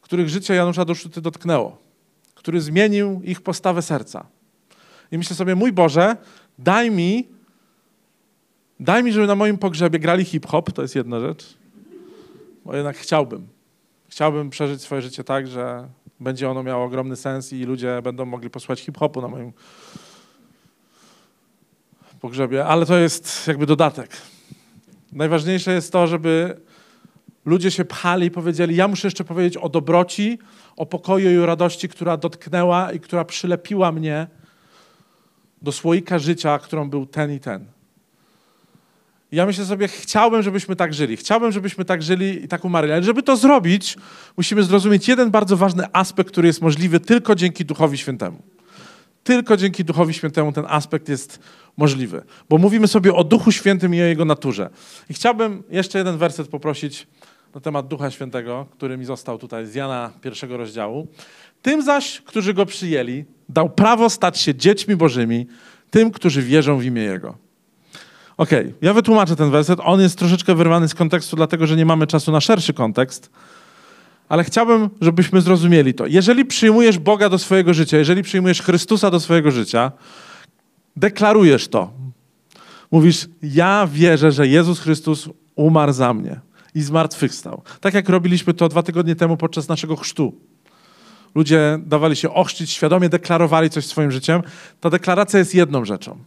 których 0.00 0.28
życie 0.28 0.54
Janusza 0.54 0.84
Doszuty 0.84 1.20
dotknęło, 1.20 1.78
który 2.34 2.60
zmienił 2.60 3.20
ich 3.24 3.40
postawę 3.40 3.82
serca. 3.82 4.26
I 5.12 5.18
myślę 5.18 5.36
sobie, 5.36 5.54
mój 5.54 5.72
Boże, 5.72 6.16
daj 6.58 6.90
mi, 6.90 7.28
daj 8.80 9.04
mi, 9.04 9.12
żeby 9.12 9.26
na 9.26 9.34
moim 9.34 9.58
pogrzebie 9.58 9.98
grali 9.98 10.24
hip-hop, 10.24 10.72
to 10.72 10.82
jest 10.82 10.94
jedna 10.94 11.20
rzecz, 11.20 11.54
bo 12.64 12.76
jednak 12.76 12.96
chciałbym. 12.96 13.48
Chciałbym 14.08 14.50
przeżyć 14.50 14.82
swoje 14.82 15.02
życie 15.02 15.24
tak, 15.24 15.48
że 15.48 15.88
będzie 16.20 16.50
ono 16.50 16.62
miało 16.62 16.84
ogromny 16.84 17.16
sens 17.16 17.52
i 17.52 17.64
ludzie 17.64 18.02
będą 18.02 18.24
mogli 18.24 18.50
posłuchać 18.50 18.80
hip-hopu 18.80 19.22
na 19.22 19.28
moim 19.28 19.52
pogrzebie, 22.26 22.64
ale 22.64 22.86
to 22.86 22.96
jest 22.98 23.46
jakby 23.46 23.66
dodatek. 23.66 24.10
Najważniejsze 25.12 25.72
jest 25.72 25.92
to, 25.92 26.06
żeby 26.06 26.60
ludzie 27.44 27.70
się 27.70 27.84
pchali 27.84 28.26
i 28.26 28.30
powiedzieli, 28.30 28.76
ja 28.76 28.88
muszę 28.88 29.06
jeszcze 29.06 29.24
powiedzieć 29.24 29.56
o 29.56 29.68
dobroci, 29.68 30.38
o 30.76 30.86
pokoju 30.86 31.30
i 31.30 31.46
radości, 31.46 31.88
która 31.88 32.16
dotknęła 32.16 32.92
i 32.92 33.00
która 33.00 33.24
przylepiła 33.24 33.92
mnie 33.92 34.26
do 35.62 35.72
słoika 35.72 36.18
życia, 36.18 36.58
którą 36.58 36.90
był 36.90 37.06
ten 37.06 37.32
i 37.32 37.40
ten. 37.40 37.64
Ja 39.32 39.46
myślę 39.46 39.64
sobie, 39.64 39.88
chciałbym, 39.88 40.42
żebyśmy 40.42 40.76
tak 40.76 40.94
żyli. 40.94 41.16
Chciałbym, 41.16 41.52
żebyśmy 41.52 41.84
tak 41.84 42.02
żyli 42.02 42.44
i 42.44 42.48
tak 42.48 42.64
umarli. 42.64 42.92
Ale 42.92 43.02
żeby 43.02 43.22
to 43.22 43.36
zrobić, 43.36 43.96
musimy 44.36 44.62
zrozumieć 44.62 45.08
jeden 45.08 45.30
bardzo 45.30 45.56
ważny 45.56 45.84
aspekt, 45.92 46.30
który 46.30 46.48
jest 46.48 46.62
możliwy 46.62 47.00
tylko 47.00 47.34
dzięki 47.34 47.64
Duchowi 47.64 47.98
Świętemu. 47.98 48.55
Tylko 49.26 49.56
dzięki 49.56 49.84
Duchowi 49.84 50.14
Świętemu 50.14 50.52
ten 50.52 50.64
aspekt 50.68 51.08
jest 51.08 51.40
możliwy. 51.76 52.22
Bo 52.48 52.58
mówimy 52.58 52.88
sobie 52.88 53.14
o 53.14 53.24
Duchu 53.24 53.52
Świętym 53.52 53.94
i 53.94 54.00
o 54.00 54.04
Jego 54.04 54.24
naturze. 54.24 54.70
I 55.10 55.14
chciałbym 55.14 55.62
jeszcze 55.70 55.98
jeden 55.98 56.18
werset 56.18 56.48
poprosić 56.48 57.06
na 57.54 57.60
temat 57.60 57.88
Ducha 57.88 58.10
Świętego, 58.10 58.66
który 58.70 58.98
mi 58.98 59.04
został 59.04 59.38
tutaj 59.38 59.66
z 59.66 59.74
Jana 59.74 60.10
pierwszego 60.20 60.56
rozdziału. 60.56 61.06
Tym 61.62 61.82
zaś, 61.82 62.20
którzy 62.20 62.54
Go 62.54 62.66
przyjęli, 62.66 63.24
dał 63.48 63.70
prawo 63.70 64.10
stać 64.10 64.38
się 64.38 64.54
dziećmi 64.54 64.96
Bożymi, 64.96 65.46
tym, 65.90 66.10
którzy 66.10 66.42
wierzą 66.42 66.78
w 66.78 66.84
imię 66.84 67.02
Jego. 67.02 67.36
Okej, 68.36 68.60
okay, 68.60 68.74
ja 68.82 68.94
wytłumaczę 68.94 69.36
ten 69.36 69.50
werset. 69.50 69.78
On 69.82 70.00
jest 70.00 70.18
troszeczkę 70.18 70.54
wyrwany 70.54 70.88
z 70.88 70.94
kontekstu, 70.94 71.36
dlatego 71.36 71.66
że 71.66 71.76
nie 71.76 71.86
mamy 71.86 72.06
czasu 72.06 72.32
na 72.32 72.40
szerszy 72.40 72.74
kontekst. 72.74 73.30
Ale 74.28 74.44
chciałbym, 74.44 74.90
żebyśmy 75.00 75.40
zrozumieli 75.40 75.94
to. 75.94 76.06
Jeżeli 76.06 76.44
przyjmujesz 76.44 76.98
Boga 76.98 77.28
do 77.28 77.38
swojego 77.38 77.74
życia, 77.74 77.98
jeżeli 77.98 78.22
przyjmujesz 78.22 78.62
Chrystusa 78.62 79.10
do 79.10 79.20
swojego 79.20 79.50
życia, 79.50 79.92
deklarujesz 80.96 81.68
to. 81.68 81.92
Mówisz, 82.90 83.28
ja 83.42 83.88
wierzę, 83.92 84.32
że 84.32 84.48
Jezus 84.48 84.80
Chrystus 84.80 85.28
umarł 85.54 85.92
za 85.92 86.14
mnie 86.14 86.40
i 86.74 86.82
zmartwychwstał. 86.82 87.62
Tak 87.80 87.94
jak 87.94 88.08
robiliśmy 88.08 88.54
to 88.54 88.68
dwa 88.68 88.82
tygodnie 88.82 89.16
temu 89.16 89.36
podczas 89.36 89.68
naszego 89.68 89.96
chrztu. 89.96 90.34
Ludzie 91.34 91.78
dawali 91.86 92.16
się 92.16 92.34
ochrzcić, 92.34 92.70
świadomie 92.70 93.08
deklarowali 93.08 93.70
coś 93.70 93.86
swoim 93.86 94.10
życiem. 94.10 94.42
Ta 94.80 94.90
deklaracja 94.90 95.38
jest 95.38 95.54
jedną 95.54 95.84
rzeczą. 95.84 96.18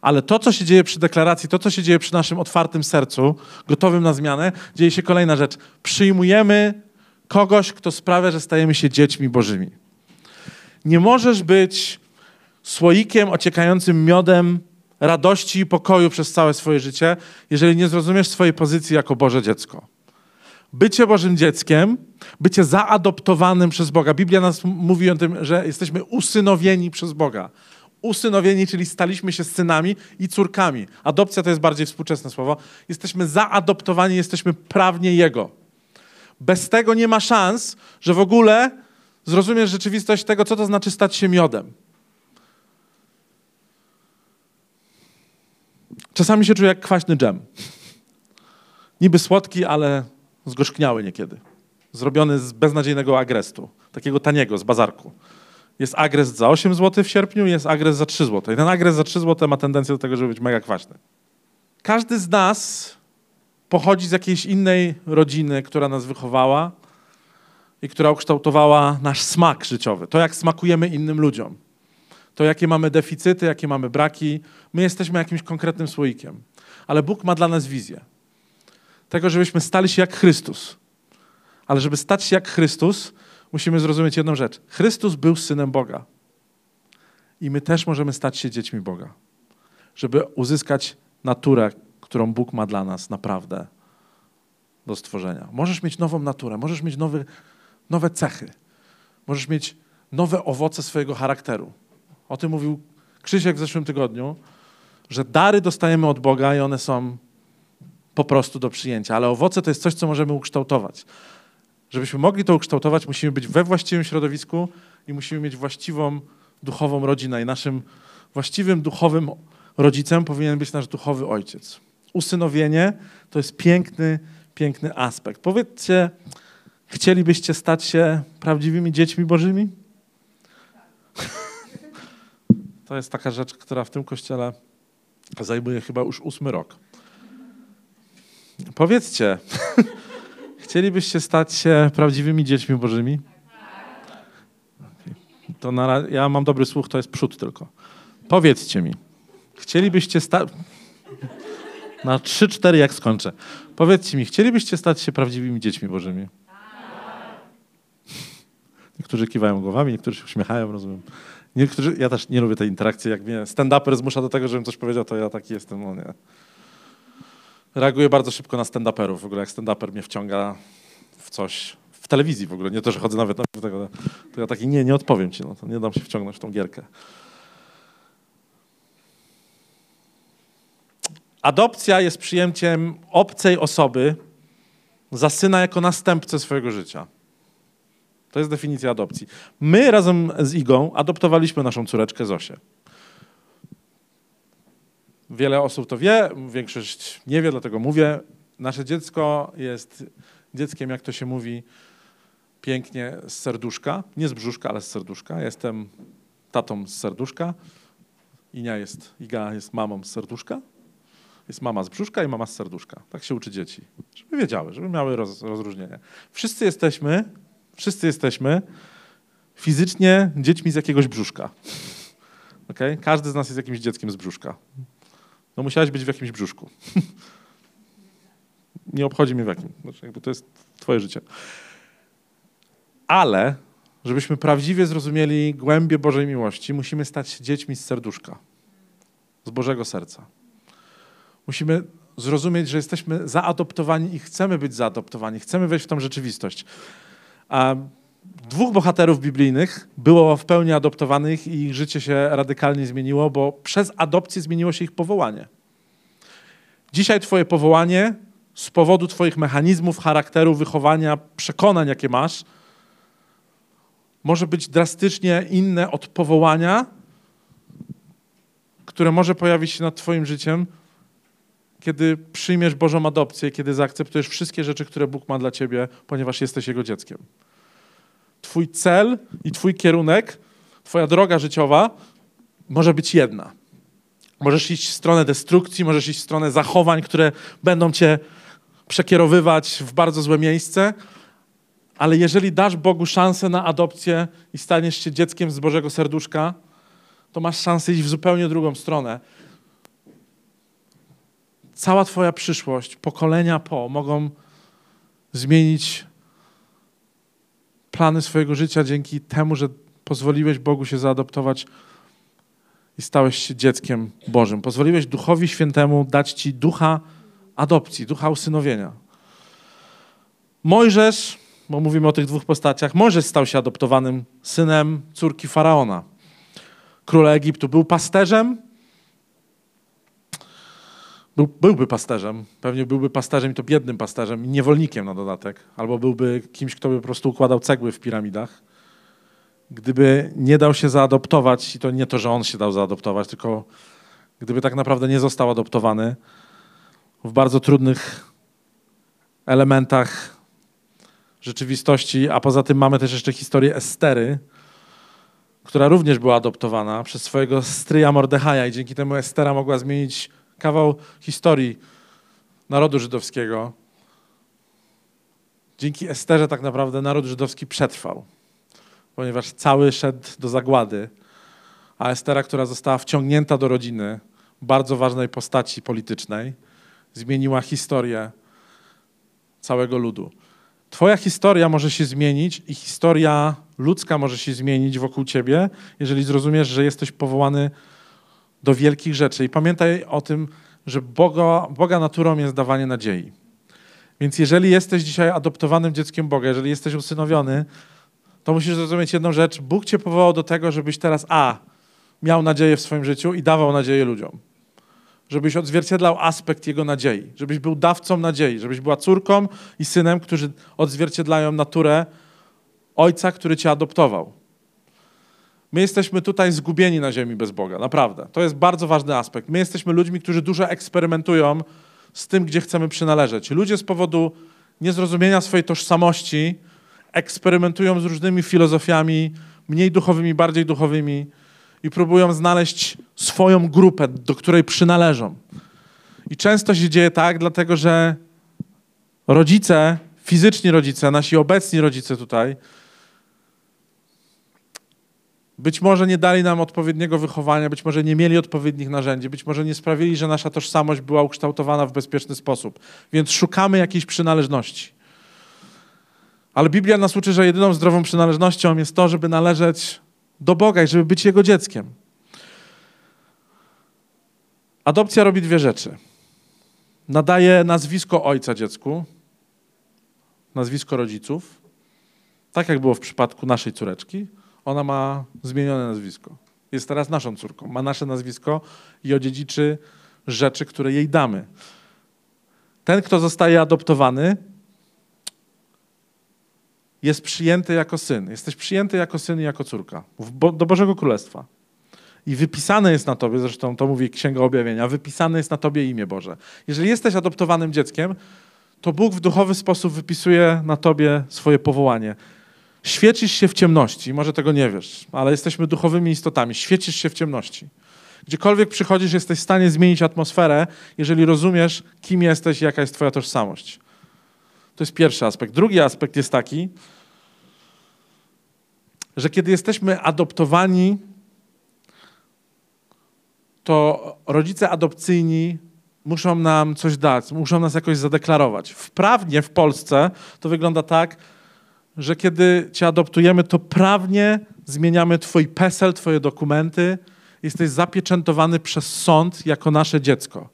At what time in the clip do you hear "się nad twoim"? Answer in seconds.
269.70-270.26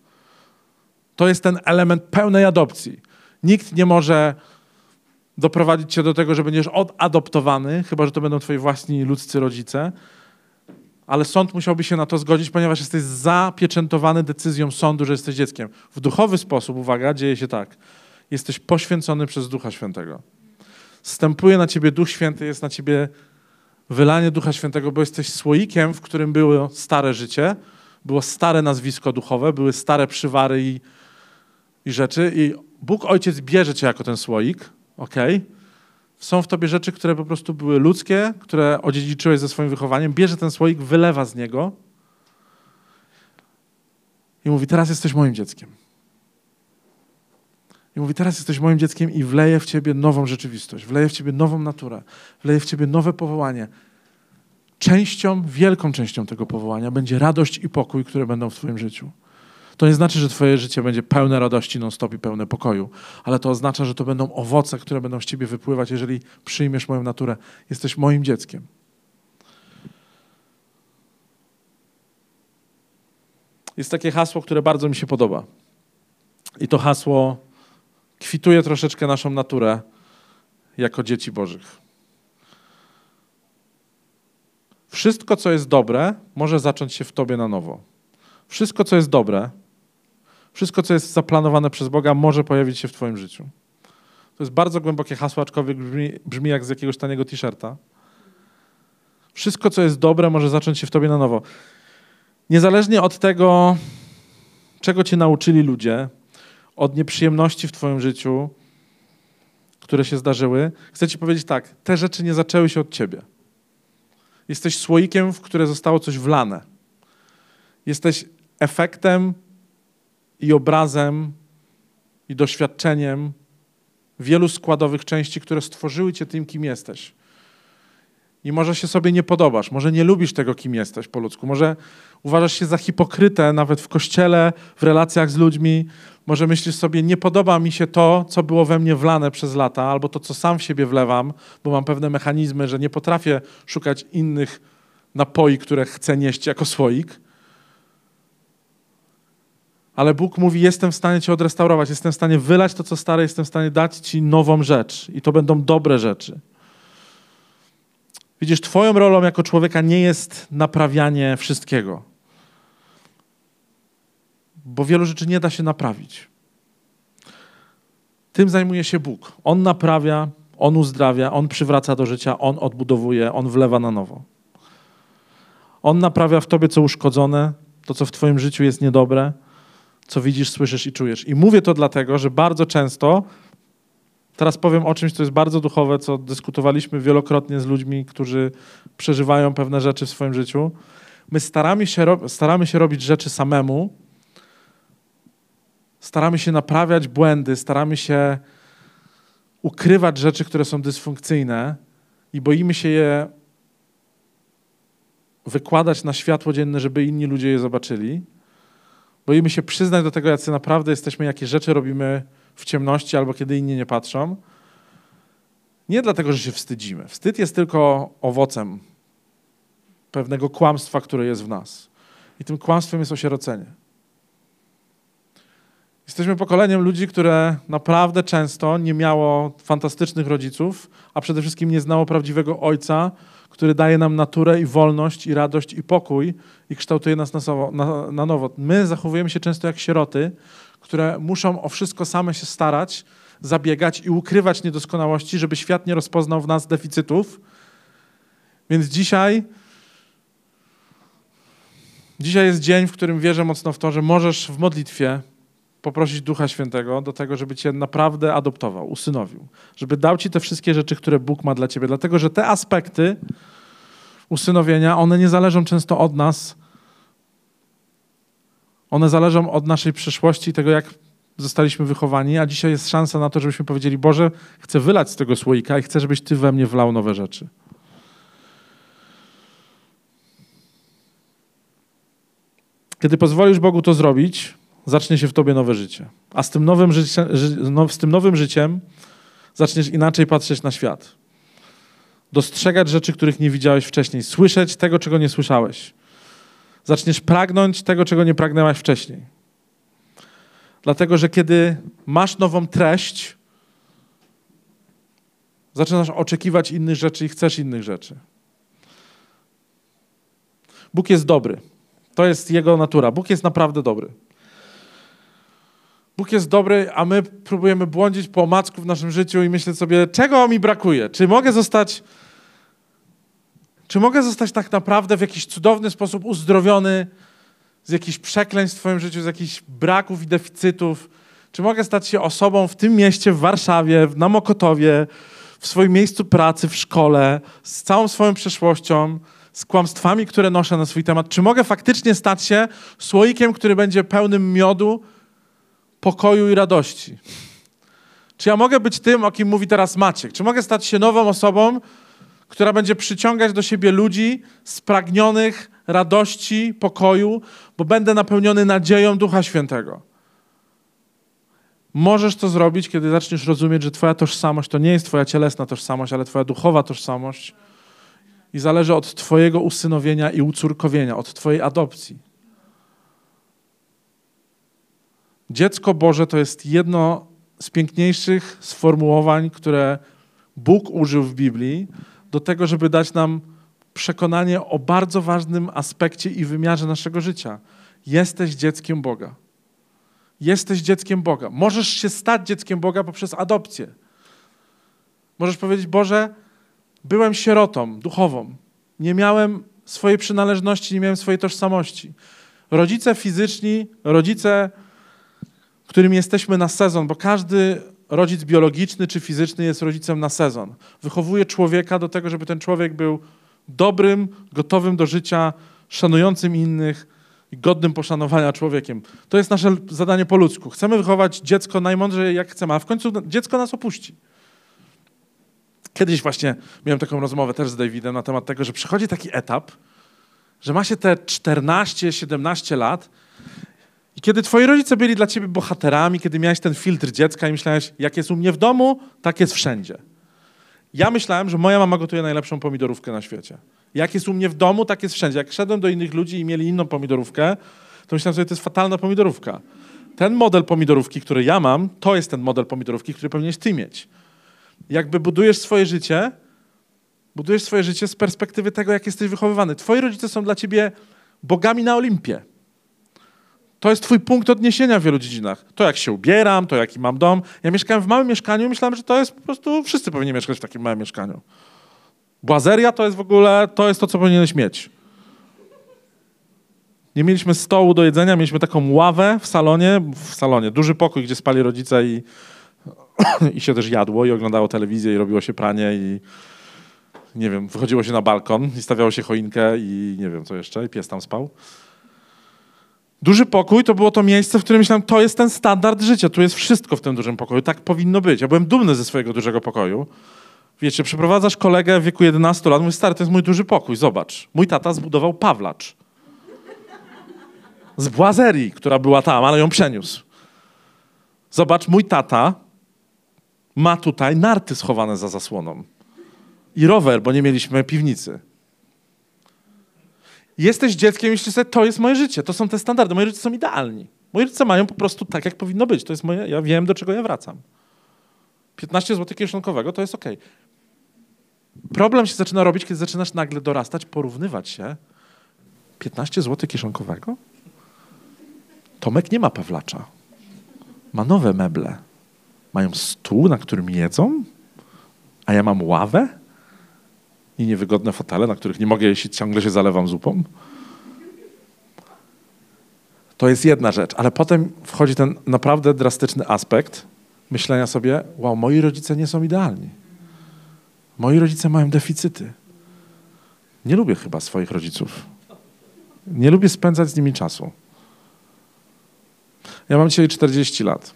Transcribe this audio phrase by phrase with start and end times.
[1.16, 3.00] To jest ten element pełnej adopcji.
[3.42, 4.34] Nikt nie może
[5.38, 9.92] doprowadzić cię do tego, że będziesz odadoptowany, chyba że to będą twoi własni ludzcy rodzice.
[11.06, 15.68] Ale sąd musiałby się na to zgodzić, ponieważ jesteś zapieczętowany decyzją sądu, że jesteś dzieckiem.
[15.90, 17.76] W duchowy sposób, uwaga, dzieje się tak.
[18.30, 20.22] Jesteś poświęcony przez Ducha Świętego.
[21.02, 23.08] Stępuje na ciebie Duch Święty, jest na ciebie
[23.90, 27.56] wylanie Ducha Świętego, bo jesteś słoikiem, w którym było stare życie,
[28.04, 30.80] było stare nazwisko duchowe, były stare przywary i,
[31.84, 32.32] i rzeczy.
[32.34, 35.14] I Bóg Ojciec bierze cię jako ten słoik, ok?
[36.18, 40.12] Są w tobie rzeczy, które po prostu były ludzkie, które odziedziczyłeś ze swoim wychowaniem.
[40.12, 41.72] Bierze ten słoik, wylewa z niego
[44.44, 45.81] i mówi: Teraz jesteś moim dzieckiem.
[47.96, 51.32] I mówi: Teraz jesteś moim dzieckiem i wleję w ciebie nową rzeczywistość, wleję w ciebie
[51.32, 52.02] nową naturę,
[52.42, 53.68] wleję w ciebie nowe powołanie.
[54.78, 59.10] Częścią, wielką częścią tego powołania będzie radość i pokój, które będą w Twoim życiu.
[59.76, 62.90] To nie znaczy, że Twoje życie będzie pełne radości non-stop i pełne pokoju,
[63.24, 67.02] ale to oznacza, że to będą owoce, które będą z Ciebie wypływać, jeżeli przyjmiesz moją
[67.02, 67.36] naturę.
[67.70, 68.66] Jesteś moim dzieckiem.
[73.76, 75.44] Jest takie hasło, które bardzo mi się podoba.
[76.60, 77.36] I to hasło
[78.22, 79.80] kwituje troszeczkę naszą naturę
[80.78, 81.78] jako dzieci Bożych.
[84.88, 87.80] Wszystko, co jest dobre, może zacząć się w Tobie na nowo.
[88.48, 89.50] Wszystko, co jest dobre,
[90.52, 93.44] wszystko, co jest zaplanowane przez Boga, może pojawić się w Twoim życiu.
[94.36, 97.76] To jest bardzo głębokie hasło, aczkolwiek brzmi, brzmi jak z jakiegoś taniego t-shirta.
[99.34, 101.42] Wszystko, co jest dobre, może zacząć się w Tobie na nowo.
[102.50, 103.76] Niezależnie od tego,
[104.80, 106.08] czego Cię nauczyli ludzie,
[106.76, 108.50] od nieprzyjemności w Twoim życiu,
[109.80, 113.22] które się zdarzyły, chcę Ci powiedzieć tak: te rzeczy nie zaczęły się od Ciebie.
[114.48, 116.60] Jesteś słoikiem, w które zostało coś wlane.
[117.86, 118.24] Jesteś
[118.60, 119.34] efektem
[120.40, 121.32] i obrazem
[122.28, 123.32] i doświadczeniem
[124.20, 127.14] wielu składowych części, które stworzyły cię tym, kim jesteś.
[128.44, 131.76] I może się sobie nie podobasz, może nie lubisz tego, kim jesteś po ludzku, może
[132.22, 135.86] uważasz się za hipokrytę nawet w kościele, w relacjach z ludźmi,
[136.26, 139.82] może myślisz sobie, nie podoba mi się to, co było we mnie wlane przez lata,
[139.82, 141.32] albo to, co sam w siebie wlewam,
[141.64, 144.60] bo mam pewne mechanizmy, że nie potrafię szukać innych
[145.14, 147.20] napoi, które chcę nieść jako słoik.
[149.96, 153.22] Ale Bóg mówi: Jestem w stanie Cię odrestaurować, jestem w stanie wylać to, co stare,
[153.22, 155.08] jestem w stanie dać Ci nową rzecz.
[155.14, 156.40] I to będą dobre rzeczy.
[158.42, 162.12] Widzisz, Twoją rolą jako człowieka nie jest naprawianie wszystkiego
[164.64, 166.28] bo wielu rzeczy nie da się naprawić.
[168.32, 169.32] Tym zajmuje się Bóg.
[169.44, 170.28] On naprawia,
[170.58, 174.22] On uzdrawia, On przywraca do życia, On odbudowuje, On wlewa na nowo.
[175.82, 177.52] On naprawia w tobie, co uszkodzone,
[177.86, 179.32] to, co w twoim życiu jest niedobre,
[180.06, 181.28] co widzisz, słyszysz i czujesz.
[181.28, 183.22] I mówię to dlatego, że bardzo często,
[184.36, 188.52] teraz powiem o czymś, co jest bardzo duchowe, co dyskutowaliśmy wielokrotnie z ludźmi, którzy
[188.96, 190.70] przeżywają pewne rzeczy w swoim życiu.
[191.30, 193.92] My staramy się, staramy się robić rzeczy samemu,
[196.00, 198.38] staramy się naprawiać błędy, staramy się
[199.62, 201.76] ukrywać rzeczy, które są dysfunkcyjne
[202.32, 203.28] i boimy się je
[205.46, 208.22] wykładać na światło dzienne, żeby inni ludzie je zobaczyli.
[209.26, 212.22] Boimy się przyznać do tego, jacy naprawdę jesteśmy, jakie rzeczy robimy
[212.54, 214.36] w ciemności albo kiedy inni nie patrzą.
[215.88, 217.08] Nie dlatego, że się wstydzimy.
[217.08, 218.78] Wstyd jest tylko owocem
[220.10, 221.88] pewnego kłamstwa, które jest w nas.
[222.40, 223.66] I tym kłamstwem jest osierocenie.
[226.06, 232.06] Jesteśmy pokoleniem ludzi, które naprawdę często nie miało fantastycznych rodziców, a przede wszystkim nie znało
[232.06, 233.10] prawdziwego ojca,
[233.50, 236.34] który daje nam naturę i wolność, i radość, i pokój
[236.70, 237.40] i kształtuje nas na,
[238.12, 238.50] na, nowo.
[238.58, 240.30] My zachowujemy się często jak sieroty,
[240.82, 243.04] które muszą o wszystko same się starać,
[243.40, 247.40] zabiegać i ukrywać niedoskonałości, żeby świat nie rozpoznał w nas deficytów.
[248.70, 249.44] Więc dzisiaj
[252.20, 255.20] Dzisiaj jest dzień, w którym wierzę mocno w to, że możesz w modlitwie
[255.82, 259.46] poprosić Ducha Świętego do tego, żeby cię naprawdę adoptował, usynowił.
[259.76, 261.86] Żeby dał ci te wszystkie rzeczy, które Bóg ma dla ciebie.
[261.86, 263.16] Dlatego, że te aspekty
[264.28, 266.56] usynowienia, one nie zależą często od nas.
[268.92, 270.94] One zależą od naszej przyszłości i tego, jak
[271.36, 275.36] zostaliśmy wychowani, a dzisiaj jest szansa na to, żebyśmy powiedzieli, Boże, chcę wylać z tego
[275.36, 277.48] słoika i chcę, żebyś Ty we mnie wlał nowe rzeczy.
[283.00, 284.54] Kiedy pozwolisz Bogu to zrobić,
[284.86, 286.06] zacznie się w tobie nowe życie.
[286.34, 287.26] A z tym nowym, życie,
[287.70, 288.80] no, z tym nowym życiem
[289.54, 291.14] zaczniesz inaczej patrzeć na świat.
[292.32, 294.22] Dostrzegać rzeczy, których nie widziałeś wcześniej.
[294.22, 295.94] Słyszeć tego, czego nie słyszałeś.
[296.84, 299.20] Zaczniesz pragnąć tego, czego nie pragnęłaś wcześniej.
[300.82, 303.36] Dlatego, że kiedy masz nową treść,
[305.74, 308.16] Zaczynasz oczekiwać innych rzeczy i chcesz innych rzeczy.
[310.94, 311.60] Bóg jest dobry.
[312.14, 313.10] To jest Jego natura.
[313.10, 314.08] Bóg jest naprawdę dobry.
[316.16, 320.06] Bóg jest dobry, a my próbujemy błądzić po omacku w naszym życiu i myśleć sobie,
[320.06, 321.10] czego mi brakuje?
[321.10, 322.02] Czy mogę zostać,
[323.92, 327.06] czy mogę zostać tak naprawdę w jakiś cudowny sposób uzdrowiony
[327.84, 331.10] z jakichś przekleństw w swoim życiu, z jakichś braków i deficytów?
[331.52, 335.06] Czy mogę stać się osobą w tym mieście, w Warszawie, na Mokotowie,
[335.58, 339.18] w swoim miejscu pracy, w szkole, z całą swoją przeszłością,
[339.52, 341.28] z kłamstwami, które noszę na swój temat?
[341.28, 345.02] Czy mogę faktycznie stać się słoikiem, który będzie pełnym miodu,
[346.00, 347.18] pokoju i radości?
[348.36, 350.32] Czy ja mogę być tym, o kim mówi teraz Maciek?
[350.32, 351.80] Czy mogę stać się nową osobą,
[352.52, 357.42] która będzie przyciągać do siebie ludzi spragnionych radości, pokoju,
[357.78, 360.02] bo będę napełniony nadzieją Ducha Świętego?
[361.94, 366.12] Możesz to zrobić, kiedy zaczniesz rozumieć, że Twoja tożsamość to nie jest Twoja cielesna tożsamość,
[366.12, 367.54] ale Twoja duchowa tożsamość
[368.54, 372.18] i zależy od Twojego usynowienia i ucórkowienia, od Twojej adopcji.
[375.50, 377.26] Dziecko Boże to jest jedno
[377.58, 379.98] z piękniejszych sformułowań, które
[380.56, 381.86] Bóg użył w Biblii
[382.32, 383.40] do tego, żeby dać nam
[383.94, 387.58] przekonanie o bardzo ważnym aspekcie i wymiarze naszego życia.
[388.06, 389.34] Jesteś dzieckiem Boga.
[390.40, 391.50] Jesteś dzieckiem Boga.
[391.50, 393.86] Możesz się stać dzieckiem Boga poprzez adopcję.
[395.38, 396.34] Możesz powiedzieć: Boże,
[397.04, 398.56] byłem sierotą duchową.
[399.00, 402.12] Nie miałem swojej przynależności, nie miałem swojej tożsamości.
[402.70, 404.70] Rodzice fizyczni, rodzice,
[405.86, 410.74] którym jesteśmy na sezon, bo każdy rodzic biologiczny czy fizyczny jest rodzicem na sezon.
[411.02, 413.18] Wychowuje człowieka do tego, żeby ten człowiek był
[413.68, 415.52] dobrym, gotowym do życia,
[415.88, 417.06] szanującym innych
[417.52, 419.02] i godnym poszanowania człowiekiem.
[419.28, 420.70] To jest nasze zadanie po ludzku.
[420.70, 424.14] Chcemy wychować dziecko najmądrzej jak chcemy, a w końcu dziecko nas opuści.
[425.94, 426.54] Kiedyś właśnie
[426.86, 429.72] miałem taką rozmowę też z Davidem na temat tego, że przychodzi taki etap,
[430.60, 433.10] że ma się te 14-17 lat
[434.16, 437.92] i kiedy twoi rodzice byli dla ciebie bohaterami, kiedy miałeś ten filtr dziecka i myślałeś,
[437.98, 439.98] jak jest u mnie w domu, tak jest wszędzie.
[440.94, 443.58] Ja myślałem, że moja mama gotuje najlepszą pomidorówkę na świecie.
[443.94, 445.38] Jak jest u mnie w domu, tak jest wszędzie.
[445.38, 447.56] Jak szedłem do innych ludzi i mieli inną pomidorówkę,
[448.06, 449.60] to myślałem sobie, to jest fatalna pomidorówka.
[450.16, 454.08] Ten model pomidorówki, który ja mam, to jest ten model pomidorówki, który powinieneś ty mieć.
[454.90, 456.32] Jakby budujesz swoje życie,
[457.36, 459.74] budujesz swoje życie z perspektywy tego, jak jesteś wychowywany.
[459.74, 460.92] Twoi rodzice są dla ciebie
[461.42, 462.42] bogami na Olimpie.
[463.82, 465.64] To jest twój punkt odniesienia w wielu dziedzinach.
[465.74, 467.42] To, jak się ubieram, to, jaki mam dom.
[467.62, 470.58] Ja mieszkałem w małym mieszkaniu i myślałem, że to jest po prostu, wszyscy powinni mieszkać
[470.58, 471.40] w takim małym mieszkaniu.
[472.42, 474.90] Błazeria to jest w ogóle, to jest to, co powinieneś mieć.
[477.16, 481.34] Nie mieliśmy stołu do jedzenia, mieliśmy taką ławę w salonie, w salonie, duży pokój, gdzie
[481.34, 482.22] spali rodzice i,
[483.54, 486.20] i się też jadło i oglądało telewizję i robiło się pranie i
[487.34, 490.84] nie wiem, wychodziło się na balkon i stawiało się choinkę i nie wiem co jeszcze,
[490.84, 491.50] i pies tam spał.
[493.22, 496.42] Duży pokój to było to miejsce, w którym myślałem, to jest ten standard życia, tu
[496.42, 498.40] jest wszystko w tym dużym pokoju, tak powinno być.
[498.40, 500.06] Ja byłem dumny ze swojego dużego pokoju.
[500.80, 504.48] Wiecie, przeprowadzasz kolegę w wieku 11 lat, mówisz, stary, to jest mój duży pokój, zobacz.
[504.54, 505.96] Mój tata zbudował Pawlacz.
[507.96, 510.22] Z Błazerii, która była tam, ale ją przeniósł.
[511.50, 512.54] Zobacz, mój tata
[513.76, 515.82] ma tutaj narty schowane za zasłoną.
[516.76, 518.38] I rower, bo nie mieliśmy piwnicy.
[520.58, 523.14] Jesteś dzieckiem, jeśli sobie, to jest moje życie, to są te standardy.
[523.14, 524.06] Moi rodzice są idealni.
[524.32, 526.04] Moi rodzice mają po prostu tak, jak powinno być.
[526.04, 527.56] To jest moje, ja wiem, do czego ja wracam.
[528.76, 530.24] 15 zł kieszonkowego to jest ok.
[531.94, 534.96] Problem się zaczyna robić, kiedy zaczynasz nagle dorastać, porównywać się.
[535.98, 537.36] 15 zł kieszonkowego?
[539.00, 540.04] Tomek nie ma Pawlacza.
[541.12, 541.96] Ma nowe meble.
[542.72, 544.44] Mają stół, na którym jedzą,
[545.46, 546.28] a ja mam ławę
[547.58, 550.42] i niewygodne fotele, na których nie mogę jeść ciągle się zalewam zupą.
[553.36, 557.06] To jest jedna rzecz, ale potem wchodzi ten naprawdę drastyczny aspekt
[557.50, 559.88] myślenia sobie, wow, moi rodzice nie są idealni.
[561.18, 562.52] Moi rodzice mają deficyty.
[563.84, 565.26] Nie lubię chyba swoich rodziców.
[566.26, 567.70] Nie lubię spędzać z nimi czasu.
[569.88, 571.14] Ja mam dzisiaj 40 lat.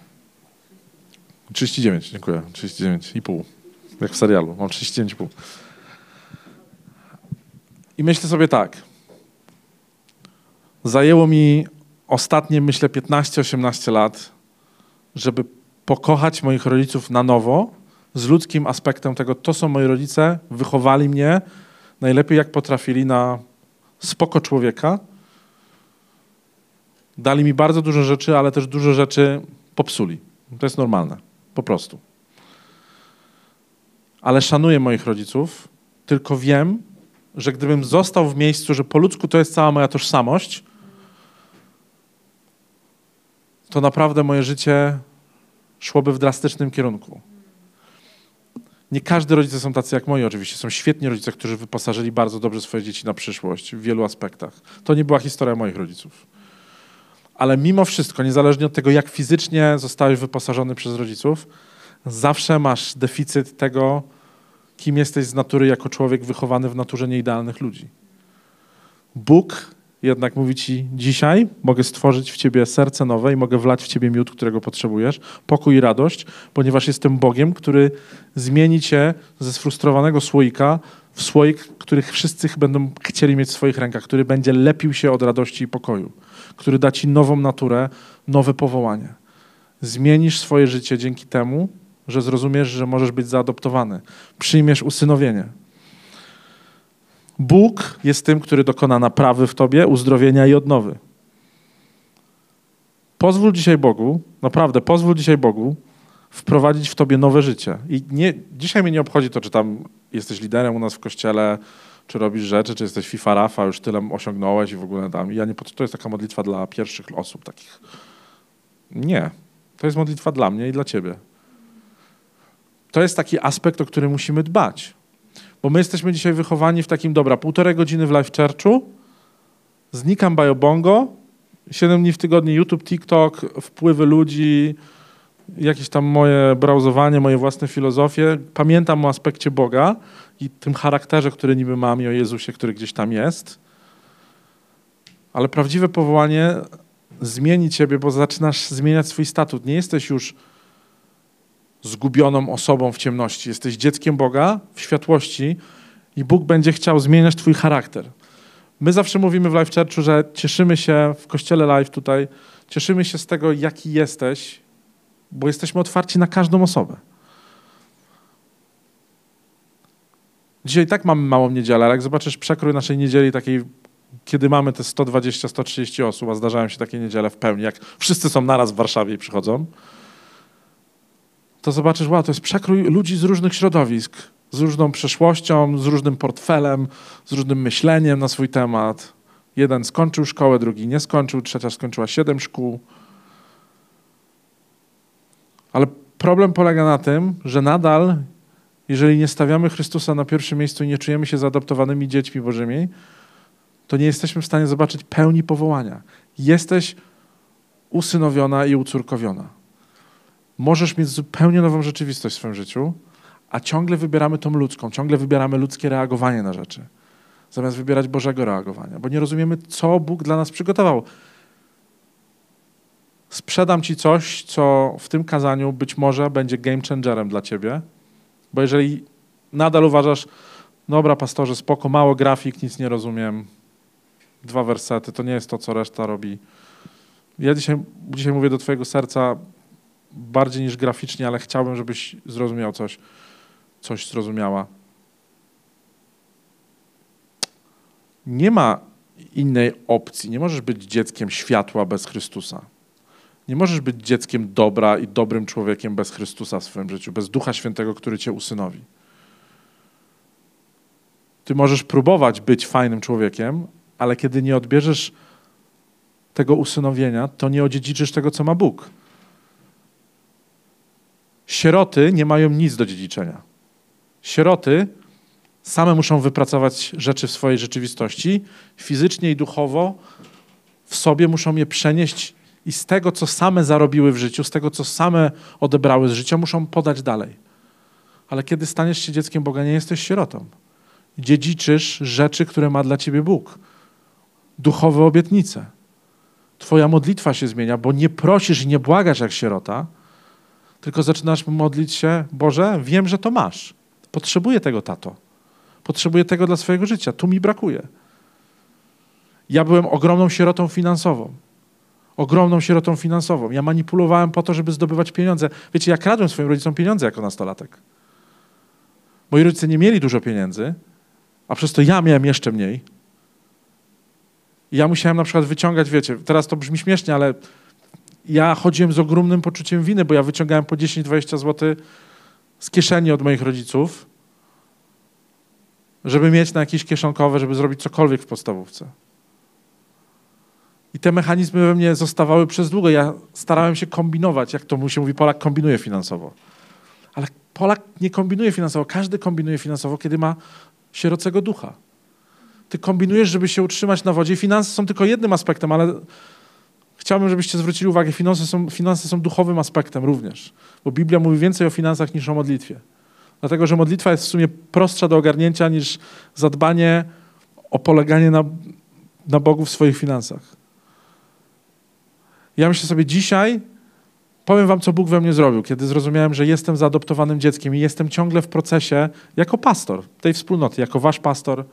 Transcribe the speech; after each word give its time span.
39, 1.52 2.10
dziękuję. 2.10 2.42
39 2.52 3.12
i 3.14 3.22
pół. 3.22 3.44
Jak 4.00 4.12
w 4.12 4.16
serialu. 4.16 4.56
Mam 4.58 4.68
39,5. 4.68 5.26
I 7.98 8.04
myślę 8.04 8.28
sobie 8.28 8.48
tak. 8.48 8.82
Zajęło 10.84 11.26
mi 11.26 11.66
ostatnie, 12.08 12.60
myślę, 12.60 12.88
15-18 12.88 13.92
lat, 13.92 14.32
żeby 15.14 15.44
pokochać 15.86 16.42
moich 16.42 16.66
rodziców 16.66 17.10
na 17.10 17.22
nowo, 17.22 17.70
z 18.14 18.28
ludzkim 18.28 18.66
aspektem 18.66 19.14
tego, 19.14 19.34
to 19.34 19.54
są 19.54 19.68
moi 19.68 19.86
rodzice, 19.86 20.38
wychowali 20.50 21.08
mnie 21.08 21.40
najlepiej 22.00 22.38
jak 22.38 22.50
potrafili 22.52 23.06
na 23.06 23.38
spoko 23.98 24.40
człowieka. 24.40 24.98
Dali 27.18 27.44
mi 27.44 27.54
bardzo 27.54 27.82
dużo 27.82 28.02
rzeczy, 28.02 28.38
ale 28.38 28.52
też 28.52 28.66
dużo 28.66 28.94
rzeczy 28.94 29.40
popsuli. 29.74 30.20
To 30.58 30.66
jest 30.66 30.78
normalne, 30.78 31.16
po 31.54 31.62
prostu. 31.62 31.98
ale 34.22 34.42
szanuję 34.42 34.80
moich 34.80 35.06
rodziców, 35.06 35.68
tylko 36.06 36.36
wiem, 36.36 36.82
że 37.36 37.52
gdybym 37.52 37.84
został 37.84 38.28
w 38.28 38.36
miejscu, 38.36 38.74
że 38.74 38.84
po 38.84 38.98
ludzku 38.98 39.28
to 39.28 39.38
jest 39.38 39.54
cała 39.54 39.72
moja 39.72 39.88
tożsamość, 39.88 40.64
to 43.70 43.80
naprawdę 43.80 44.24
moje 44.24 44.42
życie 44.42 44.98
szłoby 45.80 46.12
w 46.12 46.18
drastycznym 46.18 46.70
kierunku. 46.70 47.20
Nie 48.92 49.00
każdy 49.00 49.34
rodzice 49.34 49.60
są 49.60 49.72
tacy 49.72 49.96
jak 49.96 50.06
moi 50.06 50.24
oczywiście. 50.24 50.56
Są 50.56 50.70
świetni 50.70 51.08
rodzice, 51.08 51.32
którzy 51.32 51.56
wyposażyli 51.56 52.12
bardzo 52.12 52.40
dobrze 52.40 52.60
swoje 52.60 52.82
dzieci 52.82 53.06
na 53.06 53.14
przyszłość 53.14 53.74
w 53.74 53.80
wielu 53.80 54.04
aspektach. 54.04 54.60
To 54.84 54.94
nie 54.94 55.04
była 55.04 55.18
historia 55.18 55.54
moich 55.54 55.76
rodziców. 55.76 56.26
Ale 57.34 57.56
mimo 57.56 57.84
wszystko, 57.84 58.22
niezależnie 58.22 58.66
od 58.66 58.72
tego, 58.72 58.90
jak 58.90 59.08
fizycznie 59.08 59.74
zostałeś 59.78 60.18
wyposażony 60.18 60.74
przez 60.74 60.94
rodziców, 60.94 61.48
zawsze 62.06 62.58
masz 62.58 62.94
deficyt 62.94 63.56
tego, 63.56 64.02
kim 64.76 64.96
jesteś 64.96 65.26
z 65.26 65.34
natury 65.34 65.66
jako 65.66 65.88
człowiek 65.88 66.24
wychowany 66.24 66.68
w 66.68 66.76
naturze 66.76 67.08
nieidealnych 67.08 67.60
ludzi. 67.60 67.88
Bóg 69.14 69.76
jednak 70.02 70.36
mówi 70.36 70.54
ci 70.54 70.86
dzisiaj 70.94 71.48
mogę 71.62 71.84
stworzyć 71.84 72.32
w 72.32 72.36
ciebie 72.36 72.66
serce 72.66 73.04
nowe 73.04 73.32
i 73.32 73.36
mogę 73.36 73.58
wlać 73.58 73.82
w 73.82 73.86
ciebie 73.86 74.10
miód, 74.10 74.30
którego 74.30 74.60
potrzebujesz, 74.60 75.20
pokój 75.46 75.76
i 75.76 75.80
radość, 75.80 76.26
ponieważ 76.54 76.86
jestem 76.86 77.18
Bogiem, 77.18 77.52
który 77.52 77.90
zmieni 78.34 78.80
cię 78.80 79.14
ze 79.38 79.52
sfrustrowanego 79.52 80.20
słoika 80.20 80.78
w 81.12 81.22
słoik, 81.22 81.68
których 81.78 82.12
wszyscy 82.12 82.48
będą 82.58 82.90
chcieli 83.02 83.36
mieć 83.36 83.48
w 83.48 83.52
swoich 83.52 83.78
rękach, 83.78 84.02
który 84.02 84.24
będzie 84.24 84.52
lepił 84.52 84.92
się 84.92 85.12
od 85.12 85.22
radości 85.22 85.64
i 85.64 85.68
pokoju, 85.68 86.12
który 86.56 86.78
da 86.78 86.92
ci 86.92 87.08
nową 87.08 87.36
naturę, 87.36 87.88
nowe 88.28 88.54
powołanie. 88.54 89.14
Zmienisz 89.80 90.38
swoje 90.38 90.66
życie 90.66 90.98
dzięki 90.98 91.26
temu, 91.26 91.68
że 92.08 92.22
zrozumiesz, 92.22 92.68
że 92.68 92.86
możesz 92.86 93.12
być 93.12 93.28
zaadoptowany. 93.28 94.00
Przyjmiesz 94.38 94.82
usynowienie. 94.82 95.44
Bóg 97.38 97.98
jest 98.04 98.26
tym, 98.26 98.40
który 98.40 98.64
dokona 98.64 98.98
naprawy 98.98 99.46
w 99.46 99.54
tobie, 99.54 99.86
uzdrowienia 99.86 100.46
i 100.46 100.54
odnowy. 100.54 100.98
Pozwól 103.18 103.52
dzisiaj 103.52 103.78
Bogu, 103.78 104.20
naprawdę 104.42 104.80
pozwól 104.80 105.14
dzisiaj 105.14 105.38
Bogu 105.38 105.76
wprowadzić 106.30 106.88
w 106.88 106.94
tobie 106.94 107.18
nowe 107.18 107.42
życie. 107.42 107.78
I 107.88 108.02
nie, 108.10 108.34
dzisiaj 108.52 108.82
mnie 108.82 108.92
nie 108.92 109.00
obchodzi 109.00 109.30
to, 109.30 109.40
czy 109.40 109.50
tam 109.50 109.78
jesteś 110.12 110.40
liderem 110.40 110.76
u 110.76 110.78
nas 110.78 110.94
w 110.94 110.98
kościele, 110.98 111.58
czy 112.06 112.18
robisz 112.18 112.42
rzeczy, 112.42 112.74
czy 112.74 112.84
jesteś 112.84 113.08
FIFA 113.08 113.34
Rafa, 113.34 113.64
już 113.64 113.80
tyle 113.80 114.08
osiągnąłeś 114.12 114.72
i 114.72 114.76
w 114.76 114.82
ogóle 114.82 115.10
tam. 115.10 115.32
Ja 115.32 115.44
nie, 115.44 115.54
to 115.54 115.84
jest 115.84 115.92
taka 115.92 116.08
modlitwa 116.08 116.42
dla 116.42 116.66
pierwszych 116.66 117.06
osób 117.14 117.44
takich. 117.44 117.80
Nie. 118.90 119.30
To 119.76 119.86
jest 119.86 119.96
modlitwa 119.96 120.32
dla 120.32 120.50
mnie 120.50 120.68
i 120.68 120.72
dla 120.72 120.84
ciebie. 120.84 121.14
To 122.96 123.02
jest 123.02 123.16
taki 123.16 123.38
aspekt, 123.40 123.80
o 123.80 123.86
który 123.86 124.08
musimy 124.08 124.42
dbać. 124.42 124.94
Bo 125.62 125.70
my 125.70 125.80
jesteśmy 125.80 126.12
dzisiaj 126.12 126.32
wychowani 126.32 126.82
w 126.82 126.86
takim, 126.86 127.12
dobra, 127.12 127.36
półtorej 127.36 127.74
godziny 127.74 128.06
w 128.06 128.10
live 128.10 128.30
churchu, 128.36 128.84
znikam 129.92 130.36
Biobongo, 130.36 131.06
siedem 131.70 132.02
dni 132.02 132.12
w 132.12 132.18
tygodniu 132.18 132.54
YouTube, 132.54 132.84
TikTok, 132.84 133.60
wpływy 133.60 134.06
ludzi, 134.06 134.74
jakieś 135.58 135.88
tam 135.88 136.04
moje 136.04 136.56
browsowanie, 136.60 137.20
moje 137.20 137.36
własne 137.36 137.68
filozofie. 137.68 138.38
Pamiętam 138.54 139.04
o 139.04 139.08
aspekcie 139.08 139.50
Boga 139.50 139.96
i 140.40 140.50
tym 140.50 140.74
charakterze, 140.74 141.30
który 141.30 141.56
niby 141.56 141.76
mam 141.76 142.02
i 142.02 142.06
o 142.06 142.10
Jezusie, 142.10 142.52
który 142.52 142.74
gdzieś 142.74 142.92
tam 142.92 143.12
jest. 143.12 143.58
Ale 145.32 145.48
prawdziwe 145.48 145.88
powołanie 145.88 146.54
zmieni 147.20 147.70
ciebie, 147.70 147.98
bo 147.98 148.10
zaczynasz 148.10 148.68
zmieniać 148.68 149.06
swój 149.06 149.24
statut. 149.24 149.66
Nie 149.66 149.74
jesteś 149.74 150.10
już 150.10 150.34
zgubioną 151.86 152.52
osobą 152.52 152.92
w 152.92 152.98
ciemności. 152.98 153.48
Jesteś 153.48 153.76
dzieckiem 153.76 154.16
Boga 154.16 154.60
w 154.74 154.80
światłości 154.80 155.56
i 156.16 156.24
Bóg 156.24 156.44
będzie 156.44 156.72
chciał 156.72 157.00
zmieniać 157.00 157.36
twój 157.36 157.54
charakter. 157.54 158.10
My 158.80 158.92
zawsze 158.92 159.18
mówimy 159.18 159.50
w 159.50 159.54
Life 159.54 159.70
Churchu, 159.74 160.02
że 160.02 160.24
cieszymy 160.34 160.76
się 160.76 161.14
w 161.18 161.26
kościele 161.26 161.66
live 161.66 161.90
tutaj, 161.90 162.28
cieszymy 162.68 163.04
się 163.04 163.18
z 163.18 163.26
tego, 163.26 163.52
jaki 163.52 163.92
jesteś, 163.92 164.60
bo 165.32 165.46
jesteśmy 165.46 165.80
otwarci 165.80 166.18
na 166.18 166.26
każdą 166.26 166.62
osobę. 166.62 166.96
Dzisiaj 170.64 170.86
tak 170.86 171.04
mamy 171.04 171.22
małą 171.22 171.50
niedzielę, 171.50 171.84
ale 171.84 171.94
jak 171.94 172.02
zobaczysz 172.02 172.36
przekrój 172.36 172.74
naszej 172.74 172.98
niedzieli 172.98 173.32
takiej, 173.32 173.64
kiedy 174.24 174.48
mamy 174.48 174.72
te 174.72 174.82
120-130 174.82 176.04
osób, 176.04 176.28
a 176.28 176.34
zdarzają 176.34 176.68
się 176.68 176.78
takie 176.78 176.98
niedziele 176.98 177.30
w 177.30 177.36
pełni, 177.36 177.62
jak 177.62 177.80
wszyscy 177.98 178.30
są 178.30 178.40
naraz 178.40 178.72
w 178.72 178.74
Warszawie 178.74 179.14
i 179.14 179.18
przychodzą, 179.18 179.66
to 181.66 181.72
zobaczysz, 181.72 182.08
wow, 182.08 182.22
to 182.22 182.30
jest 182.30 182.40
przekrój 182.40 182.82
ludzi 182.82 183.16
z 183.16 183.22
różnych 183.22 183.54
środowisk, 183.54 184.16
z 184.50 184.60
różną 184.60 184.92
przeszłością, 184.92 185.78
z 185.78 185.86
różnym 185.86 186.16
portfelem, 186.16 186.88
z 187.24 187.32
różnym 187.32 187.62
myśleniem 187.62 188.18
na 188.18 188.28
swój 188.28 188.48
temat. 188.48 189.12
Jeden 189.56 189.84
skończył 189.84 190.24
szkołę, 190.24 190.58
drugi 190.58 190.88
nie 190.88 191.00
skończył, 191.00 191.42
trzecia 191.42 191.70
skończyła 191.70 192.06
siedem 192.06 192.40
szkół. 192.40 192.80
Ale 195.72 195.86
problem 196.18 196.52
polega 196.52 196.84
na 196.84 196.98
tym, 196.98 197.34
że 197.44 197.62
nadal, 197.62 198.16
jeżeli 198.88 199.18
nie 199.18 199.28
stawiamy 199.28 199.70
Chrystusa 199.70 200.14
na 200.14 200.24
pierwszym 200.24 200.58
miejscu 200.58 200.84
i 200.84 200.88
nie 200.88 200.98
czujemy 200.98 201.26
się 201.26 201.38
zaadoptowanymi 201.38 202.08
dziećmi 202.08 202.40
Bożymi, 202.40 202.88
to 203.86 203.96
nie 203.96 204.06
jesteśmy 204.06 204.42
w 204.42 204.46
stanie 204.46 204.66
zobaczyć 204.66 205.04
pełni 205.04 205.42
powołania. 205.42 206.02
Jesteś 206.38 206.96
usynowiona 207.90 208.66
i 208.66 208.74
ucórkowiona 208.74 209.56
możesz 210.58 210.96
mieć 210.96 211.08
zupełnie 211.08 211.60
nową 211.62 211.82
rzeczywistość 211.82 212.36
w 212.36 212.38
swoim 212.38 212.54
życiu, 212.54 212.92
a 213.50 213.60
ciągle 213.60 213.96
wybieramy 213.96 214.38
tą 214.38 214.50
ludzką, 214.50 214.90
ciągle 214.90 215.16
wybieramy 215.16 215.58
ludzkie 215.58 215.88
reagowanie 215.88 216.42
na 216.42 216.52
rzeczy, 216.52 216.86
zamiast 217.50 217.76
wybierać 217.76 218.08
Bożego 218.08 218.44
reagowania, 218.44 218.98
bo 218.98 219.08
nie 219.08 219.20
rozumiemy, 219.20 219.56
co 219.56 220.00
Bóg 220.00 220.22
dla 220.22 220.36
nas 220.36 220.50
przygotował. 220.50 221.02
Sprzedam 223.28 223.82
ci 223.82 223.96
coś, 223.96 224.42
co 224.42 224.96
w 224.98 225.08
tym 225.08 225.24
kazaniu 225.24 225.72
być 225.72 225.98
może 225.98 226.30
będzie 226.30 226.58
game 226.58 226.82
changerem 226.88 227.28
dla 227.28 227.42
ciebie, 227.42 227.80
bo 228.52 228.62
jeżeli 228.62 229.04
nadal 229.52 229.84
uważasz, 229.84 230.26
dobra, 230.88 231.16
pastorze, 231.16 231.56
spoko, 231.56 231.88
mało 231.88 232.14
grafik, 232.14 232.62
nic 232.62 232.78
nie 232.78 232.88
rozumiem, 232.88 233.44
dwa 234.44 234.64
wersety, 234.64 235.12
to 235.12 235.22
nie 235.22 235.32
jest 235.32 235.50
to, 235.50 235.58
co 235.58 235.74
reszta 235.74 236.06
robi. 236.06 236.38
Ja 237.38 237.54
dzisiaj, 237.54 237.76
dzisiaj 238.08 238.32
mówię 238.32 238.50
do 238.50 238.58
twojego 238.58 238.84
serca, 238.84 239.36
bardziej 240.12 240.62
niż 240.62 240.76
graficznie, 240.76 241.26
ale 241.26 241.38
chciałbym, 241.38 241.76
żebyś 241.76 242.16
zrozumiał 242.26 242.72
coś, 242.72 242.98
coś 243.80 244.08
zrozumiała. 244.08 244.66
Nie 248.26 248.50
ma 248.50 248.80
innej 249.34 249.72
opcji. 249.86 250.30
Nie 250.30 250.40
możesz 250.40 250.60
być 250.60 250.84
dzieckiem 250.84 251.30
światła 251.30 251.84
bez 251.84 252.06
Chrystusa. 252.06 252.64
Nie 253.48 253.56
możesz 253.56 253.80
być 253.80 253.96
dzieckiem 253.96 254.54
dobra 254.54 254.98
i 254.98 255.08
dobrym 255.08 255.46
człowiekiem 255.46 255.96
bez 255.96 256.10
Chrystusa 256.10 256.60
w 256.60 256.64
swoim 256.64 256.90
życiu, 256.90 257.12
bez 257.12 257.30
Ducha 257.30 257.52
Świętego, 257.52 257.94
który 257.94 258.18
cię 258.18 258.32
usynowi. 258.32 258.80
Ty 261.44 261.54
możesz 261.54 261.84
próbować 261.84 262.40
być 262.40 262.66
fajnym 262.66 263.00
człowiekiem, 263.00 263.66
ale 263.98 264.16
kiedy 264.16 264.42
nie 264.42 264.56
odbierzesz 264.56 265.12
tego 266.34 266.54
usynowienia, 266.54 267.28
to 267.28 267.48
nie 267.48 267.64
odziedziczysz 267.64 268.12
tego, 268.12 268.30
co 268.30 268.44
ma 268.44 268.54
Bóg. 268.54 268.90
Sieroty 271.46 272.10
nie 272.12 272.24
mają 272.24 272.50
nic 272.50 272.76
do 272.76 272.86
dziedziczenia. 272.86 273.42
Sieroty 274.22 274.86
same 275.62 275.94
muszą 275.94 276.20
wypracować 276.20 276.92
rzeczy 276.96 277.26
w 277.26 277.30
swojej 277.30 277.58
rzeczywistości, 277.58 278.44
fizycznie 278.76 279.30
i 279.30 279.36
duchowo 279.36 279.94
w 280.84 280.96
sobie 280.96 281.28
muszą 281.28 281.56
je 281.56 281.66
przenieść 281.66 282.34
i 282.66 282.72
z 282.72 282.86
tego, 282.86 283.12
co 283.12 283.26
same 283.26 283.64
zarobiły 283.64 284.12
w 284.12 284.16
życiu, 284.16 284.44
z 284.44 284.50
tego, 284.50 284.70
co 284.70 284.84
same 284.84 285.30
odebrały 285.60 286.08
z 286.08 286.12
życia, 286.12 286.36
muszą 286.36 286.66
podać 286.66 287.02
dalej. 287.02 287.36
Ale 288.28 288.42
kiedy 288.42 288.66
staniesz 288.66 288.98
się 288.98 289.12
dzieckiem 289.12 289.42
Boga, 289.42 289.64
nie 289.64 289.72
jesteś 289.72 290.00
sierotą. 290.00 290.44
Dziedziczysz 291.18 291.98
rzeczy, 291.98 292.46
które 292.46 292.70
ma 292.70 292.82
dla 292.82 292.96
ciebie 292.96 293.22
Bóg. 293.22 293.58
Duchowe 294.58 295.04
obietnice. 295.04 295.66
Twoja 296.58 296.88
modlitwa 296.88 297.34
się 297.34 297.48
zmienia, 297.48 297.78
bo 297.78 297.92
nie 297.92 298.08
prosisz 298.08 298.62
i 298.62 298.66
nie 298.66 298.78
błagasz 298.78 299.20
jak 299.20 299.32
sierota, 299.32 299.86
tylko 300.86 301.02
zaczynasz 301.02 301.46
modlić 301.46 301.94
się, 301.94 302.24
Boże, 302.32 302.80
wiem, 302.82 303.08
że 303.08 303.18
to 303.18 303.30
masz. 303.30 303.74
Potrzebuję 304.12 304.60
tego, 304.60 304.82
tato. 304.82 305.16
Potrzebuję 305.82 306.24
tego 306.24 306.46
dla 306.46 306.56
swojego 306.56 306.86
życia. 306.86 307.12
Tu 307.12 307.28
mi 307.28 307.40
brakuje. 307.40 307.82
Ja 309.50 309.64
byłem 309.64 309.86
ogromną 309.86 310.28
sierotą 310.28 310.68
finansową. 310.68 311.32
Ogromną 312.16 312.60
sierotą 312.60 312.96
finansową. 312.96 313.50
Ja 313.50 313.62
manipulowałem 313.62 314.30
po 314.30 314.42
to, 314.42 314.54
żeby 314.54 314.72
zdobywać 314.72 315.12
pieniądze. 315.12 315.50
Wiecie, 315.74 315.90
ja 315.90 315.96
kradłem 315.96 316.28
swoim 316.28 316.48
rodzicom 316.48 316.74
pieniądze 316.74 317.06
jako 317.06 317.20
nastolatek. 317.20 317.78
Moi 319.30 319.42
rodzice 319.42 319.68
nie 319.68 319.78
mieli 319.78 320.00
dużo 320.00 320.20
pieniędzy, 320.20 320.74
a 321.48 321.54
przez 321.54 321.72
to 321.72 321.82
ja 321.82 322.02
miałem 322.02 322.24
jeszcze 322.24 322.52
mniej. 322.52 322.80
I 324.72 324.76
ja 324.76 324.88
musiałem 324.88 325.16
na 325.16 325.24
przykład 325.24 325.44
wyciągać, 325.44 325.90
wiecie, 325.90 326.16
teraz 326.24 326.46
to 326.46 326.56
brzmi 326.56 326.78
śmiesznie, 326.78 327.14
ale 327.14 327.34
ja 328.28 328.54
chodziłem 328.54 328.92
z 328.92 328.98
ogromnym 328.98 329.42
poczuciem 329.42 329.82
winy, 329.82 330.04
bo 330.04 330.14
ja 330.14 330.22
wyciągałem 330.22 330.64
po 330.64 330.76
10-20 330.76 331.38
zł 331.38 331.76
z 332.58 332.70
kieszeni 332.70 333.10
od 333.10 333.22
moich 333.22 333.42
rodziców 333.42 334.06
żeby 336.06 336.30
mieć 336.30 336.54
na 336.54 336.60
jakieś 336.60 336.84
kieszonkowe, 336.84 337.38
żeby 337.38 337.54
zrobić 337.54 337.82
cokolwiek 337.82 338.22
w 338.22 338.26
podstawówce. 338.26 338.86
I 340.94 340.98
te 340.98 341.12
mechanizmy 341.12 341.60
we 341.60 341.74
mnie 341.74 341.94
zostawały 341.94 342.46
przez 342.46 342.70
długo. 342.70 342.90
Ja 342.90 343.12
starałem 343.32 343.76
się 343.76 343.86
kombinować, 343.86 344.52
jak 344.52 344.64
to 344.64 344.76
mu 344.76 344.88
się 344.88 345.00
mówi, 345.00 345.14
Polak 345.14 345.38
kombinuje 345.38 345.78
finansowo. 345.78 346.32
Ale 347.14 347.26
Polak 347.54 347.80
nie 348.00 348.10
kombinuje 348.10 348.52
finansowo. 348.52 348.84
Każdy 348.84 349.18
kombinuje 349.18 349.58
finansowo, 349.58 349.98
kiedy 349.98 350.18
ma 350.18 350.36
sierocego 350.92 351.42
ducha. 351.42 351.72
Ty 352.68 352.78
kombinujesz, 352.78 353.28
żeby 353.28 353.48
się 353.48 353.62
utrzymać 353.62 354.04
na 354.04 354.12
wodzie. 354.12 354.36
Finanse 354.36 354.70
są 354.70 354.86
tylko 354.86 355.04
jednym 355.04 355.32
aspektem, 355.32 355.72
ale 355.72 355.94
chciałbym, 356.96 357.28
żebyście 357.28 357.58
zwrócili 357.58 357.88
uwagę, 357.88 358.12
finanse 358.12 358.46
są, 358.46 358.70
finanse 358.70 359.08
są 359.08 359.20
duchowym 359.20 359.58
aspektem 359.58 360.04
również. 360.04 360.52
Bo 360.84 360.92
Biblia 360.92 361.18
mówi 361.18 361.38
więcej 361.38 361.66
o 361.66 361.70
finansach 361.70 362.14
niż 362.14 362.28
o 362.28 362.34
modlitwie. 362.34 362.80
Dlatego, 363.40 363.66
że 363.66 363.76
modlitwa 363.76 364.10
jest 364.10 364.24
w 364.24 364.26
sumie 364.26 364.48
prostsza 364.48 365.08
do 365.08 365.16
ogarnięcia 365.16 365.68
niż 365.68 365.98
zadbanie 366.34 367.04
o 367.70 367.78
poleganie 367.78 368.30
na, 368.30 368.44
na 369.28 369.40
Bogu 369.40 369.64
w 369.64 369.70
swoich 369.70 369.96
finansach. 369.96 370.56
Ja 372.56 372.68
myślę 372.68 372.88
sobie 372.88 373.06
dzisiaj, 373.06 373.60
powiem 374.44 374.66
wam, 374.66 374.80
co 374.80 374.92
Bóg 374.92 375.08
we 375.08 375.20
mnie 375.20 375.32
zrobił, 375.32 375.62
kiedy 375.62 375.86
zrozumiałem, 375.86 376.34
że 376.34 376.46
jestem 376.46 376.76
zaadoptowanym 376.76 377.40
dzieckiem 377.40 377.74
i 377.74 377.80
jestem 377.80 378.08
ciągle 378.08 378.42
w 378.42 378.48
procesie 378.48 379.08
jako 379.36 379.58
pastor 379.58 380.02
tej 380.20 380.32
wspólnoty, 380.32 380.80
jako 380.80 381.00
wasz 381.00 381.18
pastor, 381.18 381.64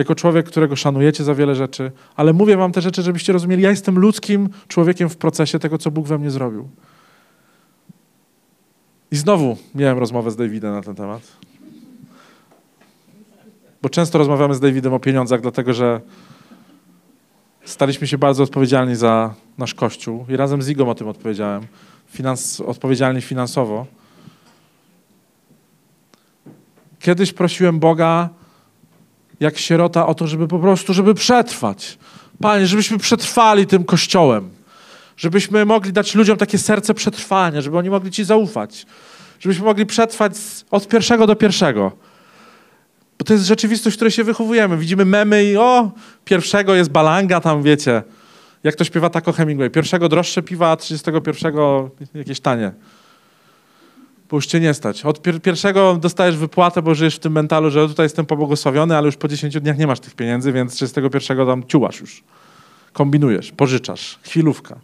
jako 0.00 0.14
człowiek, 0.14 0.46
którego 0.46 0.76
szanujecie 0.76 1.24
za 1.24 1.34
wiele 1.34 1.54
rzeczy, 1.54 1.92
ale 2.16 2.32
mówię 2.32 2.56
wam 2.56 2.72
te 2.72 2.80
rzeczy, 2.80 3.02
żebyście 3.02 3.32
rozumieli, 3.32 3.62
ja 3.62 3.70
jestem 3.70 3.98
ludzkim 3.98 4.48
człowiekiem 4.68 5.08
w 5.08 5.16
procesie 5.16 5.58
tego, 5.58 5.78
co 5.78 5.90
Bóg 5.90 6.06
we 6.06 6.18
mnie 6.18 6.30
zrobił. 6.30 6.68
I 9.10 9.16
znowu 9.16 9.56
miałem 9.74 9.98
rozmowę 9.98 10.30
z 10.30 10.36
Davidem 10.36 10.72
na 10.72 10.82
ten 10.82 10.94
temat. 10.94 11.22
Bo 13.82 13.88
często 13.88 14.18
rozmawiamy 14.18 14.54
z 14.54 14.60
Davidem 14.60 14.92
o 14.92 15.00
pieniądzach, 15.00 15.40
dlatego 15.40 15.72
że 15.72 16.00
staliśmy 17.64 18.06
się 18.06 18.18
bardzo 18.18 18.42
odpowiedzialni 18.42 18.96
za 18.96 19.34
nasz 19.58 19.74
kościół 19.74 20.26
i 20.28 20.36
razem 20.36 20.62
z 20.62 20.68
Igą 20.68 20.90
o 20.90 20.94
tym 20.94 21.08
odpowiedziałem. 21.08 21.62
Finans, 22.06 22.60
odpowiedzialni 22.60 23.20
finansowo. 23.20 23.86
Kiedyś 26.98 27.32
prosiłem 27.32 27.78
Boga, 27.78 28.28
jak 29.40 29.58
sierota, 29.58 30.06
o 30.06 30.14
to, 30.14 30.26
żeby 30.26 30.48
po 30.48 30.58
prostu, 30.58 30.94
żeby 30.94 31.14
przetrwać. 31.14 31.98
Panie, 32.40 32.66
żebyśmy 32.66 32.98
przetrwali 32.98 33.66
tym 33.66 33.84
kościołem. 33.84 34.50
Żebyśmy 35.16 35.64
mogli 35.64 35.92
dać 35.92 36.14
ludziom 36.14 36.36
takie 36.36 36.58
serce 36.58 36.94
przetrwania, 36.94 37.60
żeby 37.60 37.78
oni 37.78 37.90
mogli 37.90 38.10
Ci 38.10 38.24
zaufać. 38.24 38.86
Żebyśmy 39.40 39.64
mogli 39.64 39.86
przetrwać 39.86 40.32
od 40.70 40.88
pierwszego 40.88 41.26
do 41.26 41.36
pierwszego. 41.36 41.92
Bo 43.18 43.24
to 43.24 43.32
jest 43.32 43.46
rzeczywistość, 43.46 43.94
w 43.94 43.98
której 43.98 44.12
się 44.12 44.24
wychowujemy. 44.24 44.76
Widzimy 44.76 45.04
memy 45.04 45.44
i 45.44 45.56
o, 45.56 45.90
pierwszego 46.24 46.74
jest 46.74 46.90
balanga 46.90 47.40
tam, 47.40 47.62
wiecie. 47.62 48.02
Jak 48.64 48.76
to 48.76 48.84
śpiewa 48.84 49.10
tako 49.10 49.32
Hemingway. 49.32 49.70
Pierwszego 49.70 50.08
droższe 50.08 50.42
piwa, 50.42 50.70
a 50.70 50.76
31 50.76 51.54
jakieś 52.14 52.40
tanie. 52.40 52.72
Bo 54.30 54.36
już 54.36 54.46
cię 54.46 54.60
nie 54.60 54.74
stać. 54.74 55.04
Od 55.04 55.22
pier 55.22 55.42
pierwszego 55.42 55.96
dostajesz 56.00 56.36
wypłatę, 56.36 56.82
bo 56.82 56.94
żyjesz 56.94 57.16
w 57.16 57.18
tym 57.18 57.32
mentalu, 57.32 57.70
że 57.70 57.88
tutaj 57.88 58.04
jestem 58.04 58.26
pobłogosławiony, 58.26 58.96
ale 58.96 59.06
już 59.06 59.16
po 59.16 59.28
10 59.28 59.60
dniach 59.60 59.78
nie 59.78 59.86
masz 59.86 60.00
tych 60.00 60.14
pieniędzy, 60.14 60.52
więc 60.52 60.74
31 60.74 61.46
tam 61.46 61.66
ciułasz 61.66 62.00
już. 62.00 62.22
Kombinujesz, 62.92 63.52
pożyczasz. 63.52 64.18
Chwilówka. 64.22 64.80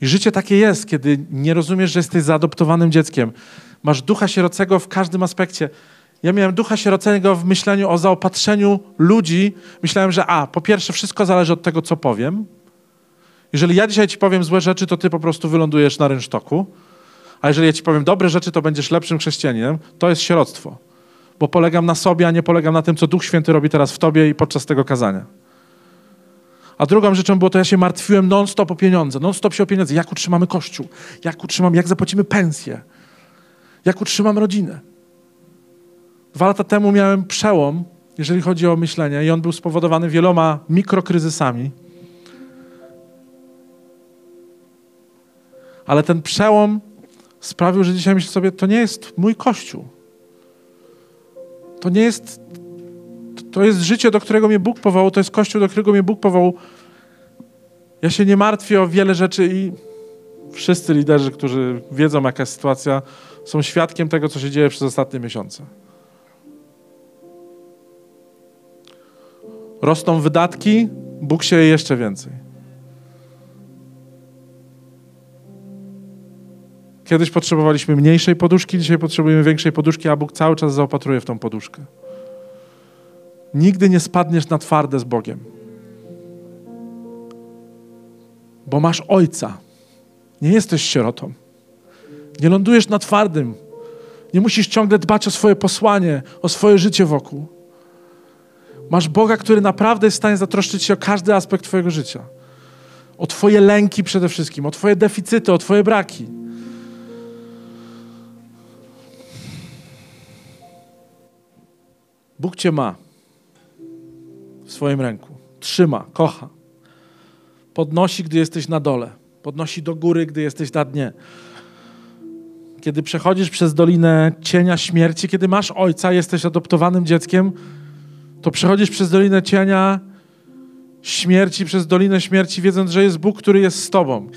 I 0.00 0.06
życie 0.06 0.32
takie 0.32 0.56
jest, 0.56 0.88
kiedy 0.88 1.18
nie 1.30 1.54
rozumiesz, 1.54 1.92
że 1.92 1.98
jesteś 1.98 2.22
zaadoptowanym 2.22 2.92
dzieckiem. 2.92 3.32
Masz 3.82 4.02
ducha 4.02 4.28
sierocego 4.28 4.78
w 4.78 4.88
każdym 4.88 5.22
aspekcie. 5.22 5.70
Ja 6.22 6.32
miałem 6.32 6.54
ducha 6.54 6.76
sierocego 6.76 7.36
w 7.36 7.44
myśleniu 7.44 7.90
o 7.90 7.98
zaopatrzeniu 7.98 8.80
ludzi. 8.98 9.54
Myślałem, 9.82 10.12
że 10.12 10.26
a, 10.26 10.46
po 10.46 10.60
pierwsze, 10.60 10.92
wszystko 10.92 11.26
zależy 11.26 11.52
od 11.52 11.62
tego, 11.62 11.82
co 11.82 11.96
powiem. 11.96 12.46
Jeżeli 13.52 13.74
ja 13.74 13.86
dzisiaj 13.86 14.08
ci 14.08 14.18
powiem 14.18 14.44
złe 14.44 14.60
rzeczy, 14.60 14.86
to 14.86 14.96
ty 14.96 15.10
po 15.10 15.20
prostu 15.20 15.48
wylądujesz 15.48 15.98
na 15.98 16.08
rynsztoku. 16.08 16.66
A 17.40 17.48
jeżeli 17.48 17.66
ja 17.66 17.72
ci 17.72 17.82
powiem 17.82 18.04
dobre 18.04 18.28
rzeczy, 18.28 18.52
to 18.52 18.62
będziesz 18.62 18.90
lepszym 18.90 19.18
chrześcijaninem. 19.18 19.78
To 19.98 20.08
jest 20.08 20.22
sieroctwo. 20.22 20.76
Bo 21.38 21.48
polegam 21.48 21.86
na 21.86 21.94
sobie, 21.94 22.28
a 22.28 22.30
nie 22.30 22.42
polegam 22.42 22.74
na 22.74 22.82
tym, 22.82 22.96
co 22.96 23.06
Duch 23.06 23.24
Święty 23.24 23.52
robi 23.52 23.70
teraz 23.70 23.92
w 23.92 23.98
tobie 23.98 24.28
i 24.28 24.34
podczas 24.34 24.66
tego 24.66 24.84
kazania. 24.84 25.24
A 26.78 26.86
drugą 26.86 27.14
rzeczą 27.14 27.38
było 27.38 27.50
to, 27.50 27.58
ja 27.58 27.64
się 27.64 27.76
martwiłem 27.76 28.28
non-stop 28.28 28.70
o 28.70 28.76
pieniądze. 28.76 29.20
Non-stop 29.20 29.54
się 29.54 29.62
o 29.62 29.66
pieniądze. 29.66 29.94
Jak 29.94 30.12
utrzymamy 30.12 30.46
kościół? 30.46 30.88
Jak 31.24 31.44
utrzymamy, 31.44 31.76
jak 31.76 31.88
zapłacimy 31.88 32.24
pensję? 32.24 32.80
Jak 33.84 34.00
utrzymam 34.00 34.38
rodzinę? 34.38 34.80
Dwa 36.34 36.46
lata 36.46 36.64
temu 36.64 36.92
miałem 36.92 37.24
przełom, 37.24 37.84
jeżeli 38.18 38.40
chodzi 38.40 38.66
o 38.66 38.76
myślenie, 38.76 39.24
i 39.24 39.30
on 39.30 39.40
był 39.40 39.52
spowodowany 39.52 40.08
wieloma 40.08 40.58
mikrokryzysami. 40.68 41.70
Ale 45.86 46.02
ten 46.02 46.22
przełom 46.22 46.80
sprawił, 47.46 47.84
że 47.84 47.94
dzisiaj 47.94 48.14
myślę 48.14 48.32
sobie, 48.32 48.52
to 48.52 48.66
nie 48.66 48.76
jest 48.76 49.18
mój 49.18 49.34
kościół. 49.34 49.84
To 51.80 51.88
nie 51.88 52.00
jest 52.00 52.40
to 53.52 53.64
jest 53.64 53.80
życie, 53.80 54.10
do 54.10 54.20
którego 54.20 54.48
mnie 54.48 54.58
Bóg 54.58 54.80
powołał, 54.80 55.10
to 55.10 55.20
jest 55.20 55.30
kościół, 55.30 55.60
do 55.60 55.68
którego 55.68 55.92
mnie 55.92 56.02
Bóg 56.02 56.20
powołał. 56.20 56.54
Ja 58.02 58.10
się 58.10 58.26
nie 58.26 58.36
martwię 58.36 58.82
o 58.82 58.88
wiele 58.88 59.14
rzeczy 59.14 59.48
i 59.52 59.72
wszyscy 60.52 60.94
liderzy, 60.94 61.30
którzy 61.30 61.82
wiedzą, 61.92 62.22
jaka 62.22 62.42
jest 62.42 62.52
sytuacja, 62.52 63.02
są 63.44 63.62
świadkiem 63.62 64.08
tego, 64.08 64.28
co 64.28 64.40
się 64.40 64.50
dzieje 64.50 64.68
przez 64.68 64.82
ostatnie 64.82 65.20
miesiące. 65.20 65.64
Rosną 69.82 70.20
wydatki, 70.20 70.88
Bóg 71.20 71.42
się 71.42 71.56
jeszcze 71.56 71.96
więcej. 71.96 72.45
Kiedyś 77.06 77.30
potrzebowaliśmy 77.30 77.96
mniejszej 77.96 78.36
poduszki, 78.36 78.78
dzisiaj 78.78 78.98
potrzebujemy 78.98 79.42
większej 79.42 79.72
poduszki, 79.72 80.08
a 80.08 80.16
Bóg 80.16 80.32
cały 80.32 80.56
czas 80.56 80.74
zaopatruje 80.74 81.20
w 81.20 81.24
tą 81.24 81.38
poduszkę. 81.38 81.84
Nigdy 83.54 83.90
nie 83.90 84.00
spadniesz 84.00 84.48
na 84.48 84.58
twarde 84.58 84.98
z 84.98 85.04
Bogiem. 85.04 85.38
Bo 88.66 88.80
masz 88.80 89.02
ojca. 89.08 89.58
Nie 90.42 90.52
jesteś 90.52 90.82
sierotą. 90.82 91.32
Nie 92.40 92.48
lądujesz 92.48 92.88
na 92.88 92.98
twardym. 92.98 93.54
Nie 94.34 94.40
musisz 94.40 94.66
ciągle 94.66 94.98
dbać 94.98 95.28
o 95.28 95.30
swoje 95.30 95.56
posłanie, 95.56 96.22
o 96.42 96.48
swoje 96.48 96.78
życie 96.78 97.04
wokół. 97.04 97.46
Masz 98.90 99.08
Boga, 99.08 99.36
który 99.36 99.60
naprawdę 99.60 100.06
jest 100.06 100.16
w 100.16 100.18
stanie 100.18 100.36
zatroszczyć 100.36 100.82
się 100.82 100.94
o 100.94 100.96
każdy 100.96 101.34
aspekt 101.34 101.64
Twojego 101.64 101.90
życia. 101.90 102.22
O 103.18 103.26
Twoje 103.26 103.60
lęki 103.60 104.04
przede 104.04 104.28
wszystkim, 104.28 104.66
o 104.66 104.70
Twoje 104.70 104.96
deficyty, 104.96 105.52
o 105.52 105.58
Twoje 105.58 105.84
braki. 105.84 106.26
Bóg 112.38 112.56
Cię 112.56 112.72
ma 112.72 112.94
w 114.64 114.72
swoim 114.72 115.00
ręku. 115.00 115.34
Trzyma, 115.60 116.04
kocha. 116.12 116.48
Podnosi, 117.74 118.24
gdy 118.24 118.38
jesteś 118.38 118.68
na 118.68 118.80
dole. 118.80 119.10
Podnosi 119.42 119.82
do 119.82 119.94
góry, 119.94 120.26
gdy 120.26 120.42
jesteś 120.42 120.72
na 120.72 120.84
dnie. 120.84 121.12
Kiedy 122.80 123.02
przechodzisz 123.02 123.50
przez 123.50 123.74
dolinę 123.74 124.32
cienia 124.40 124.76
śmierci, 124.76 125.28
kiedy 125.28 125.48
masz 125.48 125.70
ojca, 125.70 126.12
jesteś 126.12 126.46
adoptowanym 126.46 127.06
dzieckiem, 127.06 127.52
to 128.42 128.50
przechodzisz 128.50 128.90
przez 128.90 129.10
dolinę 129.10 129.42
cienia 129.42 130.00
śmierci, 131.02 131.64
przez 131.64 131.86
dolinę 131.86 132.20
śmierci, 132.20 132.62
wiedząc, 132.62 132.90
że 132.90 133.02
jest 133.02 133.18
Bóg, 133.18 133.38
który 133.38 133.60
jest 133.60 133.84
z 133.84 133.90
tobą. 133.90 134.28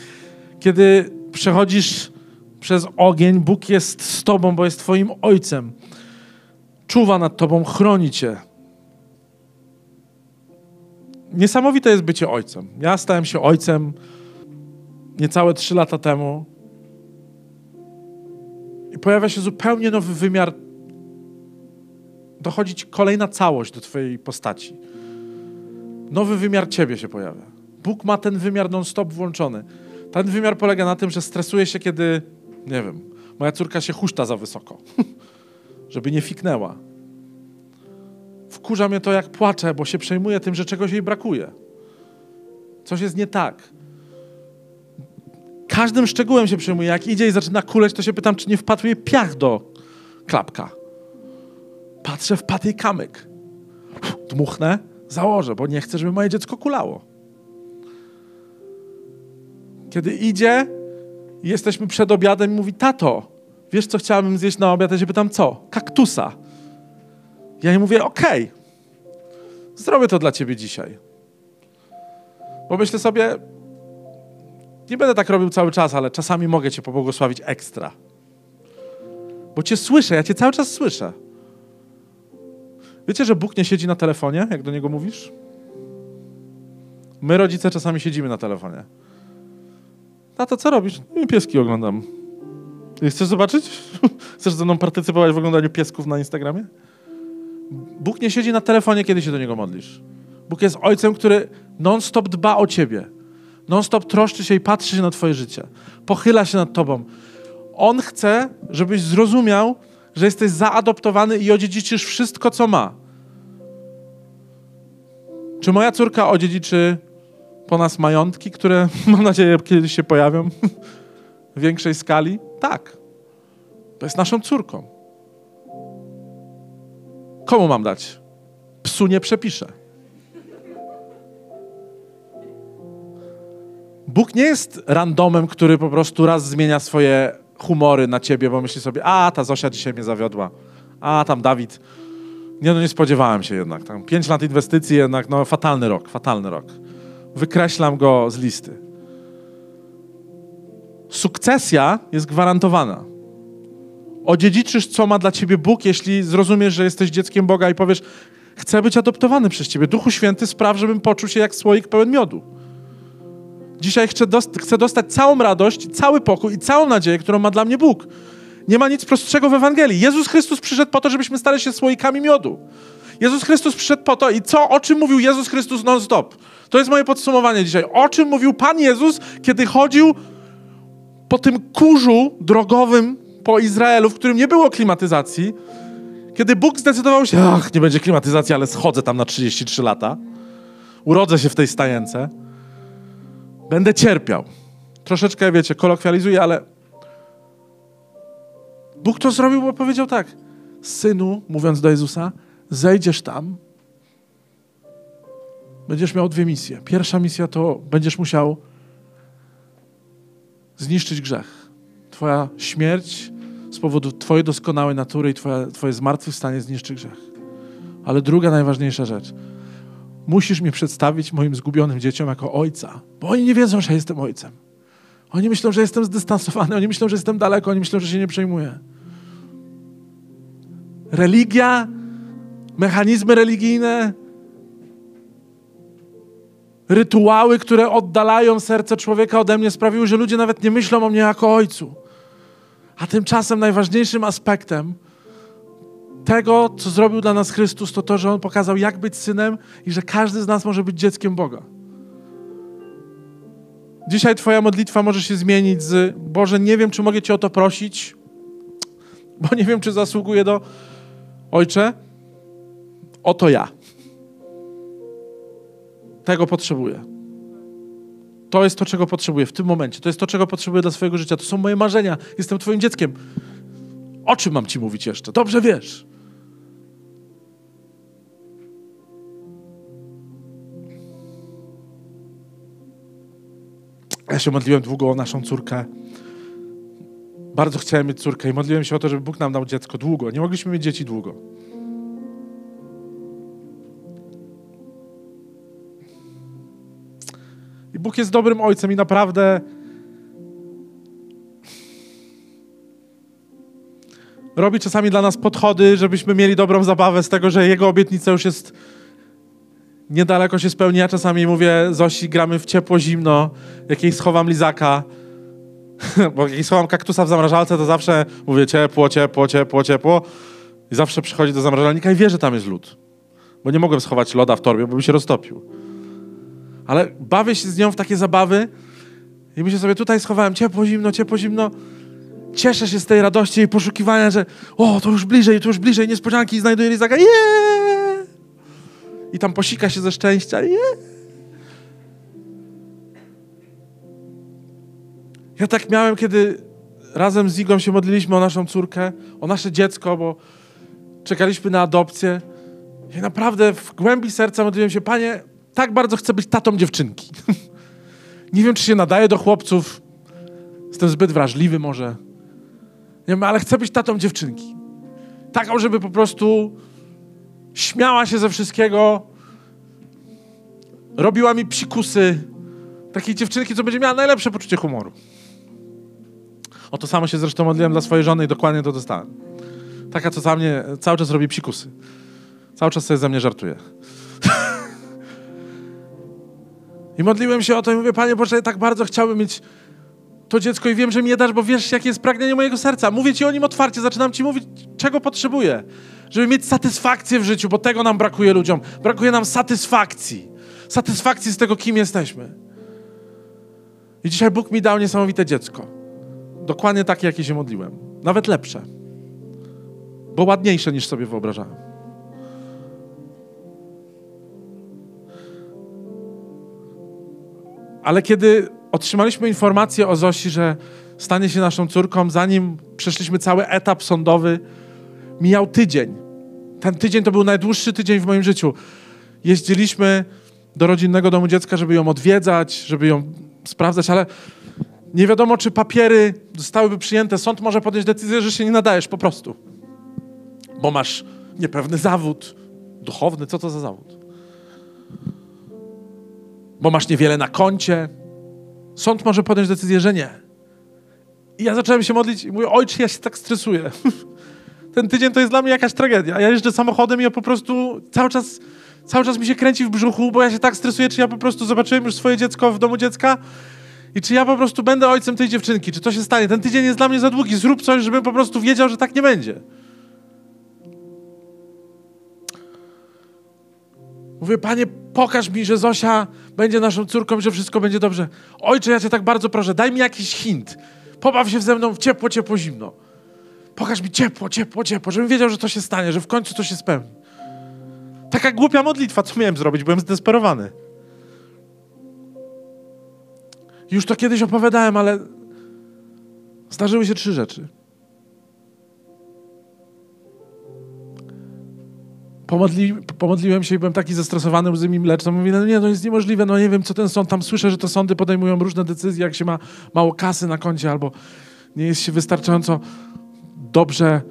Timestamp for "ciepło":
312.65-312.99, 318.67-319.09, 319.09-319.47, 319.47-319.83, 319.83-320.21, 330.55-330.85, 331.11-331.37, 481.97-482.29, 482.29-482.57, 484.11-484.49, 484.49-484.83, 484.83-485.11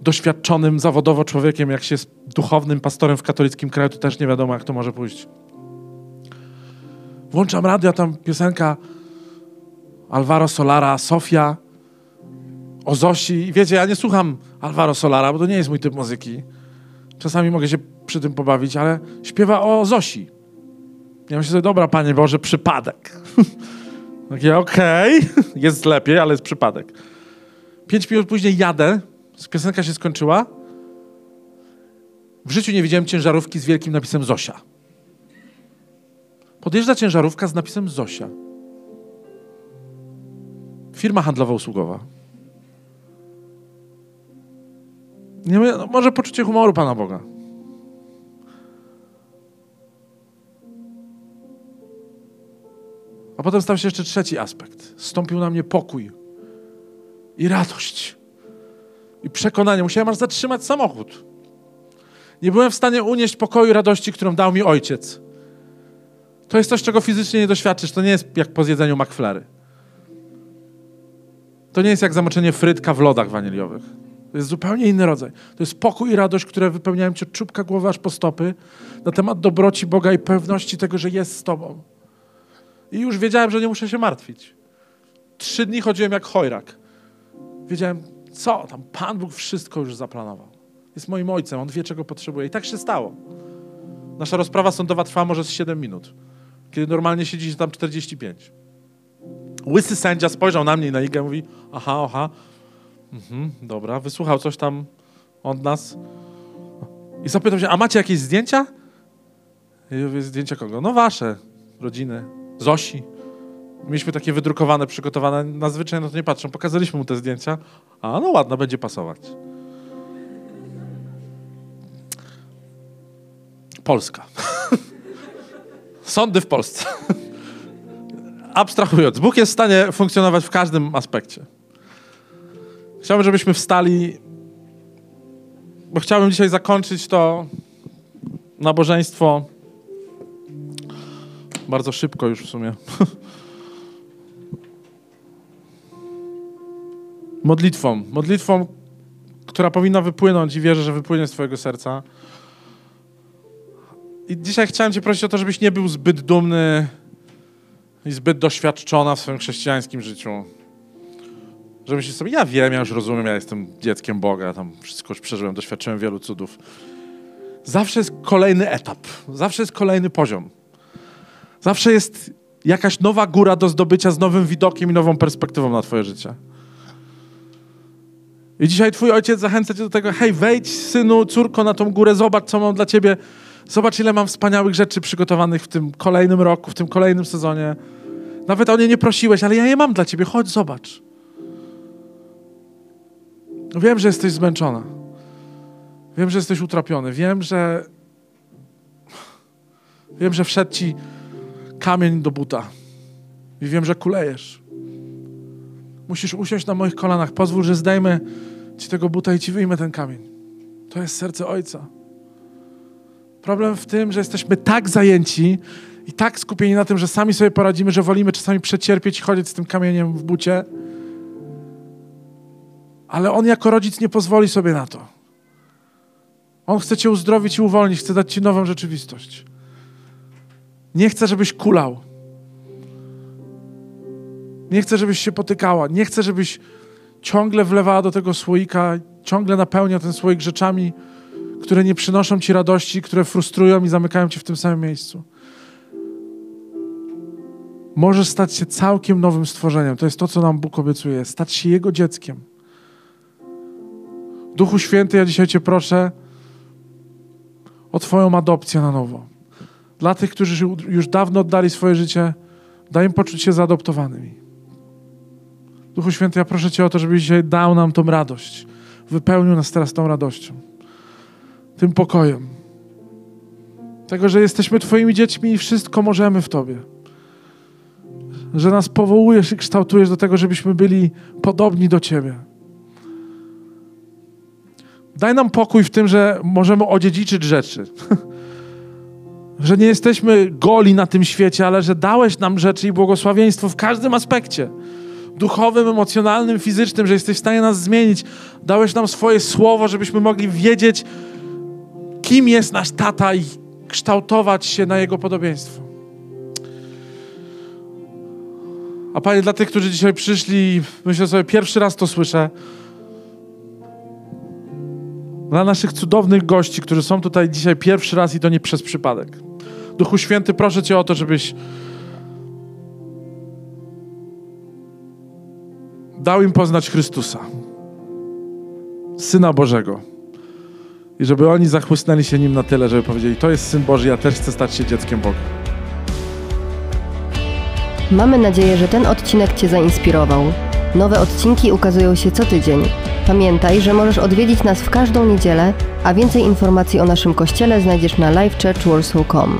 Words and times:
doświadczonym 0.00 0.80
zawodowo 0.80 1.24
człowiekiem, 1.24 1.70
jak 1.70 1.82
się 1.82 1.94
jest 1.94 2.10
duchownym 2.36 2.80
pastorem 2.80 3.16
w 3.16 3.22
katolickim 3.22 3.70
kraju, 3.70 3.88
to 3.88 3.98
też 3.98 4.18
nie 4.18 4.26
wiadomo, 4.26 4.54
jak 4.54 4.64
to 4.64 4.72
może 4.72 4.92
pójść. 4.92 5.28
Włączam 7.30 7.66
radio, 7.66 7.92
tam 7.92 8.16
piosenka 8.16 8.76
Alvaro 10.10 10.48
Solara, 10.48 10.98
Sofia, 10.98 11.56
o 12.84 12.94
Zosi. 12.94 13.34
I 13.34 13.52
wiecie, 13.52 13.74
ja 13.74 13.86
nie 13.86 13.96
słucham 13.96 14.36
Alvaro 14.60 14.94
Solara, 14.94 15.32
bo 15.32 15.38
to 15.38 15.46
nie 15.46 15.56
jest 15.56 15.68
mój 15.68 15.78
typ 15.78 15.94
muzyki. 15.94 16.42
Czasami 17.22 17.50
mogę 17.50 17.68
się 17.68 17.78
przy 18.06 18.20
tym 18.20 18.34
pobawić, 18.34 18.76
ale 18.76 18.98
śpiewa 19.22 19.60
o 19.60 19.84
Zosi. 19.84 20.28
Ja 21.30 21.36
myślę 21.36 21.50
sobie, 21.50 21.62
dobra, 21.62 21.88
Panie 21.88 22.14
Boże, 22.14 22.38
przypadek. 22.38 23.16
Takie, 24.30 24.58
okej, 24.58 25.20
okay. 25.20 25.44
jest 25.56 25.86
lepiej, 25.86 26.18
ale 26.18 26.32
jest 26.32 26.42
przypadek. 26.42 26.92
Pięć 27.86 28.10
minut 28.10 28.28
później 28.28 28.56
jadę, 28.56 29.00
piosenka 29.50 29.82
się 29.82 29.94
skończyła. 29.94 30.46
W 32.46 32.50
życiu 32.50 32.72
nie 32.72 32.82
widziałem 32.82 33.06
ciężarówki 33.06 33.58
z 33.58 33.64
wielkim 33.64 33.92
napisem 33.92 34.24
Zosia. 34.24 34.60
Podjeżdża 36.60 36.94
ciężarówka 36.94 37.46
z 37.46 37.54
napisem 37.54 37.88
Zosia. 37.88 38.28
Firma 40.96 41.22
handlowa 41.22 41.52
Nie 45.46 45.58
no 45.58 45.86
może 45.86 46.12
poczucie 46.12 46.44
humoru 46.44 46.72
Pana 46.72 46.94
Boga. 46.94 47.20
A 53.36 53.42
potem 53.42 53.62
stał 53.62 53.78
się 53.78 53.86
jeszcze 53.86 54.04
trzeci 54.04 54.38
aspekt. 54.38 54.94
Stąpił 54.96 55.38
na 55.38 55.50
mnie 55.50 55.64
pokój 55.64 56.10
i 57.36 57.48
radość 57.48 58.16
i 59.22 59.30
przekonanie. 59.30 59.82
Musiałem 59.82 60.08
aż 60.08 60.16
zatrzymać 60.16 60.64
samochód. 60.64 61.24
Nie 62.42 62.52
byłem 62.52 62.70
w 62.70 62.74
stanie 62.74 63.02
unieść 63.02 63.36
pokoju 63.36 63.70
i 63.70 63.72
radości, 63.72 64.12
którą 64.12 64.34
dał 64.34 64.52
mi 64.52 64.62
ojciec. 64.62 65.20
To 66.48 66.58
jest 66.58 66.70
coś, 66.70 66.82
czego 66.82 67.00
fizycznie 67.00 67.40
nie 67.40 67.46
doświadczysz. 67.46 67.92
To 67.92 68.02
nie 68.02 68.10
jest 68.10 68.36
jak 68.36 68.48
po 68.48 68.64
zjedzeniu 68.64 68.96
makflary. 68.96 69.44
To 71.72 71.82
nie 71.82 71.90
jest 71.90 72.02
jak 72.02 72.12
zamoczenie 72.12 72.52
frytka 72.52 72.94
w 72.94 73.00
lodach 73.00 73.30
waniliowych. 73.30 73.82
To 74.32 74.38
jest 74.38 74.48
zupełnie 74.48 74.86
inny 74.86 75.06
rodzaj. 75.06 75.30
To 75.30 75.62
jest 75.62 75.80
pokój 75.80 76.10
i 76.10 76.16
radość, 76.16 76.44
które 76.44 76.70
wypełniają 76.70 77.12
cię 77.12 77.26
od 77.26 77.32
czubka 77.32 77.64
głowy 77.64 77.88
aż 77.88 77.98
po 77.98 78.10
stopy 78.10 78.54
na 79.04 79.12
temat 79.12 79.40
dobroci 79.40 79.86
Boga 79.86 80.12
i 80.12 80.18
pewności 80.18 80.76
tego, 80.76 80.98
że 80.98 81.08
jest 81.08 81.36
z 81.36 81.42
tobą. 81.42 81.82
I 82.92 83.00
już 83.00 83.18
wiedziałem, 83.18 83.50
że 83.50 83.60
nie 83.60 83.68
muszę 83.68 83.88
się 83.88 83.98
martwić. 83.98 84.54
Trzy 85.38 85.66
dni 85.66 85.80
chodziłem 85.80 86.12
jak 86.12 86.24
chojrak. 86.24 86.76
Wiedziałem, 87.66 88.02
co 88.32 88.66
tam, 88.66 88.82
Pan 88.82 89.18
Bóg 89.18 89.32
wszystko 89.32 89.80
już 89.80 89.94
zaplanował. 89.94 90.48
Jest 90.94 91.08
moim 91.08 91.30
ojcem, 91.30 91.60
on 91.60 91.68
wie, 91.68 91.84
czego 91.84 92.04
potrzebuje. 92.04 92.46
I 92.46 92.50
tak 92.50 92.64
się 92.64 92.78
stało. 92.78 93.16
Nasza 94.18 94.36
rozprawa 94.36 94.70
sądowa 94.70 95.04
trwa 95.04 95.24
może 95.24 95.44
z 95.44 95.50
7 95.50 95.80
minut, 95.80 96.14
kiedy 96.70 96.86
normalnie 96.86 97.26
siedzi 97.26 97.50
się 97.50 97.56
tam 97.56 97.70
45. 97.70 98.52
Łysy 99.66 99.96
sędzia 99.96 100.28
spojrzał 100.28 100.64
na 100.64 100.76
mnie 100.76 100.88
i 100.88 100.92
na 100.92 101.00
Igę 101.00 101.20
i 101.20 101.22
mówi, 101.22 101.42
aha, 101.72 102.02
aha, 102.04 102.30
mhm, 103.12 103.52
dobra, 103.62 104.00
wysłuchał 104.00 104.38
coś 104.38 104.56
tam 104.56 104.84
od 105.42 105.62
nas 105.62 105.96
i 107.24 107.28
zapytał 107.28 107.58
się, 107.58 107.68
a 107.68 107.76
macie 107.76 107.98
jakieś 107.98 108.18
zdjęcia? 108.18 108.66
I 109.90 109.94
mówię, 109.94 110.22
zdjęcia 110.22 110.56
kogo? 110.56 110.80
No 110.80 110.92
wasze, 110.92 111.36
rodziny, 111.80 112.24
Zosi. 112.58 113.02
Mieliśmy 113.84 114.12
takie 114.12 114.32
wydrukowane, 114.32 114.86
przygotowane, 114.86 115.44
na 115.44 115.70
to 116.10 116.16
nie 116.16 116.22
patrzą. 116.22 116.50
Pokazaliśmy 116.50 116.98
mu 116.98 117.04
te 117.04 117.16
zdjęcia. 117.16 117.58
A, 118.02 118.20
no 118.20 118.30
ładna, 118.30 118.56
będzie 118.56 118.78
pasować. 118.78 119.18
Polska. 123.84 124.24
Sądy 126.02 126.40
w 126.40 126.46
Polsce. 126.46 126.84
Abstrahując, 128.54 129.18
Bóg 129.18 129.36
jest 129.36 129.52
w 129.52 129.52
stanie 129.52 129.92
funkcjonować 129.92 130.44
w 130.44 130.50
każdym 130.50 130.94
aspekcie. 130.94 131.46
Chciałbym, 133.02 133.24
żebyśmy 133.24 133.54
wstali 133.54 134.18
bo 135.92 136.00
chciałbym 136.00 136.30
dzisiaj 136.30 136.48
zakończyć 136.48 137.06
to 137.06 137.46
nabożeństwo 138.58 139.44
bardzo 141.68 141.92
szybko 141.92 142.26
już 142.26 142.42
w 142.42 142.48
sumie. 142.48 142.74
Modlitwą. 147.44 148.04
Modlitwą, 148.10 148.66
która 149.46 149.70
powinna 149.70 150.00
wypłynąć 150.00 150.56
i 150.56 150.60
wierzę, 150.60 150.82
że 150.82 150.92
wypłynie 150.92 151.26
z 151.26 151.30
Twojego 151.30 151.56
serca. 151.56 152.02
I 154.28 154.36
dzisiaj 154.36 154.66
chciałem 154.66 154.92
Cię 154.92 155.00
prosić 155.00 155.24
o 155.24 155.28
to, 155.28 155.38
żebyś 155.38 155.60
nie 155.60 155.72
był 155.72 155.88
zbyt 155.88 156.20
dumny 156.20 156.86
i 158.06 158.12
zbyt 158.12 158.38
doświadczona 158.38 159.16
w 159.16 159.20
swoim 159.20 159.38
chrześcijańskim 159.38 160.00
życiu. 160.00 160.44
Żebyś 161.86 162.14
sobie, 162.14 162.30
ja 162.30 162.44
wiem, 162.44 162.72
ja 162.72 162.80
już 162.80 162.90
rozumiem, 162.90 163.26
ja 163.26 163.34
jestem 163.34 163.66
dzieckiem 163.80 164.20
Boga, 164.20 164.54
tam 164.54 164.72
wszystko 164.80 165.14
już 165.14 165.20
przeżyłem, 165.20 165.54
doświadczyłem 165.54 165.98
wielu 165.98 166.18
cudów. 166.18 166.58
Zawsze 167.64 168.00
jest 168.00 168.12
kolejny 168.22 168.70
etap, 168.70 168.98
zawsze 169.28 169.62
jest 169.62 169.72
kolejny 169.72 170.10
poziom. 170.10 170.50
Zawsze 171.60 171.92
jest 171.92 172.32
jakaś 172.64 173.00
nowa 173.00 173.26
góra 173.26 173.56
do 173.56 173.68
zdobycia 173.68 174.10
z 174.10 174.18
nowym 174.18 174.46
widokiem 174.46 174.90
i 174.90 174.92
nową 174.92 175.16
perspektywą 175.16 175.70
na 175.70 175.82
Twoje 175.82 176.04
życie. 176.04 176.34
I 178.60 178.68
dzisiaj 178.68 178.92
Twój 178.92 179.10
ojciec 179.10 179.40
zachęca 179.40 179.74
Cię 179.74 179.82
do 179.82 179.90
tego, 179.90 180.12
hej, 180.12 180.32
wejdź, 180.32 180.68
synu, 180.70 181.24
córko, 181.24 181.64
na 181.64 181.74
tą 181.74 181.90
górę, 181.90 182.14
zobacz, 182.14 182.44
co 182.44 182.60
mam 182.60 182.74
dla 182.74 182.86
Ciebie. 182.86 183.16
Zobacz, 183.68 184.00
ile 184.00 184.12
mam 184.12 184.26
wspaniałych 184.26 184.74
rzeczy 184.74 185.00
przygotowanych 185.00 185.62
w 185.62 185.68
tym 185.68 185.92
kolejnym 185.92 186.40
roku, 186.40 186.70
w 186.70 186.74
tym 186.74 186.88
kolejnym 186.88 187.24
sezonie. 187.24 187.76
Nawet 188.48 188.68
o 188.68 188.76
nie 188.76 188.88
nie 188.88 188.98
prosiłeś, 188.98 189.44
ale 189.44 189.56
ja 189.56 189.66
je 189.66 189.76
mam 189.76 189.92
dla 189.92 190.04
Ciebie, 190.04 190.24
chodź, 190.24 190.48
zobacz. 190.48 191.02
Wiem, 193.76 193.98
że 193.98 194.08
jesteś 194.08 194.32
zmęczona. 194.32 194.82
Wiem, 196.16 196.30
że 196.30 196.38
jesteś 196.38 196.60
utrapiony. 196.60 197.12
Wiem, 197.12 197.42
że. 197.42 197.84
Wiem, 200.18 200.32
że 200.32 200.44
wszedł 200.44 200.70
ci 200.70 200.94
kamień 201.78 202.22
do 202.22 202.30
buta. 202.30 202.68
I 203.60 203.66
wiem, 203.66 203.84
że 203.84 203.94
kulejesz. 203.94 204.62
Musisz 206.08 206.34
usiąść 206.34 206.66
na 206.66 206.74
moich 206.74 206.94
kolanach. 206.94 207.32
Pozwól, 207.32 207.64
że 207.64 207.74
zdejmę 207.74 208.20
ci 208.78 208.88
tego 208.88 209.08
buta 209.08 209.34
i 209.34 209.38
ci 209.38 209.52
wyjmę 209.52 209.76
ten 209.76 209.90
kamień. 209.90 210.28
To 210.90 211.02
jest 211.02 211.16
serce 211.16 211.46
Ojca. 211.46 211.86
Problem 213.42 213.76
w 213.76 213.86
tym, 213.86 214.12
że 214.12 214.20
jesteśmy 214.20 214.56
tak 214.56 214.88
zajęci 214.88 215.58
i 216.06 216.12
tak 216.12 216.38
skupieni 216.38 216.74
na 216.74 216.84
tym, 216.84 216.98
że 216.98 217.08
sami 217.08 217.34
sobie 217.34 217.50
poradzimy, 217.50 217.90
że 217.90 218.02
wolimy 218.02 218.32
czasami 218.32 218.60
przecierpieć 218.60 219.18
i 219.18 219.22
chodzić 219.22 219.48
z 219.48 219.54
tym 219.54 219.64
kamieniem 219.64 220.12
w 220.12 220.22
bucie. 220.22 220.64
Ale 223.12 223.32
On 223.32 223.46
jako 223.46 223.70
rodzic 223.70 224.00
nie 224.00 224.08
pozwoli 224.08 224.48
sobie 224.48 224.72
na 224.72 224.86
to. 224.86 225.06
On 226.66 226.78
chce 226.78 226.96
Cię 226.96 227.10
uzdrowić 227.10 227.58
i 227.58 227.62
uwolnić, 227.62 228.00
chce 228.00 228.14
dać 228.14 228.32
Ci 228.32 228.40
nową 228.40 228.64
rzeczywistość. 228.64 229.44
Nie 230.94 231.08
chce, 231.08 231.26
żebyś 231.26 231.52
kulał. 231.52 232.00
Nie 234.70 234.82
chcę, 234.82 234.98
żebyś 234.98 235.18
się 235.18 235.32
potykała. 235.32 235.86
Nie 235.86 236.04
chcę, 236.04 236.22
żebyś 236.22 236.60
ciągle 237.22 237.64
wlewała 237.64 238.02
do 238.02 238.10
tego 238.10 238.34
słoika, 238.34 238.98
ciągle 239.22 239.56
napełnia 239.56 239.98
ten 239.98 240.12
słoik 240.12 240.40
rzeczami, 240.40 240.92
które 241.62 241.84
nie 241.84 241.94
przynoszą 241.94 242.40
ci 242.40 242.52
radości, 242.52 243.02
które 243.02 243.24
frustrują 243.24 243.84
i 243.84 243.88
zamykają 243.88 244.28
cię 244.28 244.40
w 244.40 244.44
tym 244.44 244.56
samym 244.56 244.80
miejscu. 244.80 245.22
Możesz 247.96 248.28
stać 248.28 248.52
się 248.52 248.66
całkiem 248.66 249.20
nowym 249.20 249.46
stworzeniem. 249.46 249.96
To 249.96 250.06
jest 250.06 250.18
to, 250.18 250.28
co 250.28 250.42
nam 250.42 250.58
Bóg 250.58 250.78
obiecuje. 250.78 251.24
Stać 251.24 251.52
się 251.52 251.68
Jego 251.68 251.92
dzieckiem. 251.92 252.51
Duchu 254.56 254.78
Święty, 254.78 255.16
ja 255.16 255.24
dzisiaj 255.24 255.46
Cię 255.46 255.60
proszę 255.60 256.10
o 257.92 257.98
Twoją 257.98 258.34
adopcję 258.34 258.80
na 258.80 258.92
nowo. 258.92 259.26
Dla 259.98 260.14
tych, 260.14 260.30
którzy 260.30 260.66
już 260.88 261.08
dawno 261.08 261.40
oddali 261.40 261.70
swoje 261.70 261.94
życie, 261.94 262.34
daj 262.90 263.06
im 263.06 263.12
poczuć 263.12 263.42
się 263.42 263.52
zaadoptowanymi. 263.52 264.34
Duchu 265.94 266.10
Święty, 266.10 266.38
ja 266.38 266.44
proszę 266.44 266.70
Cię 266.70 266.84
o 266.84 266.88
to, 266.88 266.98
żebyś 266.98 267.22
dzisiaj 267.22 267.44
dał 267.44 267.74
nam 267.74 267.92
tą 267.92 268.02
radość. 268.02 268.66
Wypełnił 269.10 269.56
nas 269.56 269.70
teraz 269.70 269.92
tą 269.92 270.08
radością, 270.08 270.54
tym 271.76 271.92
pokojem. 271.92 272.46
Tego, 274.08 274.28
że 274.28 274.40
jesteśmy 274.40 274.78
Twoimi 274.78 275.14
dziećmi 275.14 275.52
i 275.52 275.58
wszystko 275.58 276.02
możemy 276.02 276.42
w 276.42 276.48
Tobie. 276.48 276.76
Że 278.54 278.70
nas 278.70 278.88
powołujesz 278.88 279.52
i 279.52 279.56
kształtujesz 279.56 280.08
do 280.08 280.16
tego, 280.16 280.36
żebyśmy 280.36 280.74
byli 280.74 281.10
podobni 281.42 281.88
do 281.88 282.00
Ciebie. 282.00 282.34
Daj 285.22 285.34
nam 285.34 285.50
pokój 285.50 285.84
w 285.84 285.90
tym, 285.90 286.08
że 286.08 286.40
możemy 286.44 286.86
odziedziczyć 286.86 287.42
rzeczy. 287.42 287.84
że 289.66 289.76
nie 289.76 289.86
jesteśmy 289.86 290.50
goli 290.50 290.94
na 290.94 291.06
tym 291.06 291.24
świecie, 291.24 291.66
ale 291.66 291.82
że 291.82 291.94
dałeś 291.94 292.38
nam 292.38 292.58
rzeczy 292.58 292.88
i 292.88 292.92
błogosławieństwo 292.92 293.68
w 293.68 293.76
każdym 293.76 294.14
aspekcie 294.14 294.70
duchowym, 295.36 295.88
emocjonalnym, 295.88 296.58
fizycznym, 296.58 297.06
że 297.06 297.12
jesteś 297.12 297.36
w 297.36 297.40
stanie 297.40 297.60
nas 297.60 297.80
zmienić. 297.80 298.24
Dałeś 298.62 298.94
nam 298.94 299.08
swoje 299.08 299.40
słowo, 299.40 299.88
żebyśmy 299.88 300.20
mogli 300.20 300.48
wiedzieć, 300.48 301.04
kim 302.22 302.48
jest 302.48 302.72
nasz 302.72 302.90
tata 302.90 303.34
i 303.34 303.44
kształtować 303.88 304.66
się 304.66 304.86
na 304.86 304.98
jego 304.98 305.18
podobieństwo. 305.18 305.82
A 309.14 309.20
Panie, 309.20 309.42
dla 309.42 309.52
tych, 309.52 309.68
którzy 309.68 309.90
dzisiaj 309.90 310.14
przyszli, 310.14 310.82
myślę 311.04 311.26
sobie, 311.26 311.44
pierwszy 311.44 311.80
raz 311.80 311.96
to 311.96 312.06
słyszę. 312.06 312.50
Dla 315.52 315.64
naszych 315.64 315.92
cudownych 315.92 316.46
gości, 316.46 316.82
którzy 316.82 317.02
są 317.02 317.20
tutaj 317.20 317.50
dzisiaj 317.50 317.76
pierwszy 317.76 318.16
raz 318.16 318.34
i 318.34 318.40
to 318.40 318.48
nie 318.48 318.60
przez 318.60 318.82
przypadek. 318.82 319.38
Duchu 319.98 320.18
Święty, 320.18 320.54
proszę 320.54 320.82
Cię 320.82 320.98
o 320.98 321.04
to, 321.04 321.14
żebyś 321.14 321.54
dał 326.18 326.42
im 326.42 326.52
poznać 326.52 326.90
Chrystusa, 326.90 327.38
Syna 329.18 329.52
Bożego. 329.52 330.00
I 331.20 331.24
żeby 331.24 331.48
oni 331.48 331.66
zachłysnęli 331.66 332.24
się 332.24 332.38
Nim 332.38 332.52
na 332.52 332.62
tyle, 332.62 332.88
żeby 332.88 333.02
powiedzieli, 333.02 333.36
to 333.36 333.50
jest 333.50 333.66
Syn 333.66 333.82
Boży, 333.82 334.08
ja 334.08 334.16
też 334.16 334.34
chcę 334.34 334.52
stać 334.52 334.74
się 334.74 334.84
dzieckiem 334.84 335.20
Boga. 335.20 335.38
Mamy 338.10 338.38
nadzieję, 338.38 338.76
że 338.76 338.88
ten 338.88 339.06
odcinek 339.06 339.52
Cię 339.52 339.68
zainspirował. 339.68 340.44
Nowe 340.94 341.20
odcinki 341.20 341.72
ukazują 341.72 342.14
się 342.14 342.30
co 342.30 342.44
tydzień. 342.44 342.82
Pamiętaj, 343.26 343.80
że 343.80 343.94
możesz 343.94 344.18
odwiedzić 344.18 344.62
nas 344.62 344.80
w 344.82 344.90
każdą 344.90 345.24
niedzielę, 345.24 345.72
a 346.04 346.14
więcej 346.14 346.42
informacji 346.42 347.00
o 347.00 347.04
naszym 347.04 347.34
kościele 347.34 347.80
znajdziesz 347.80 348.18
na 348.18 348.30
livechurchwarsaw.com. 348.30 349.58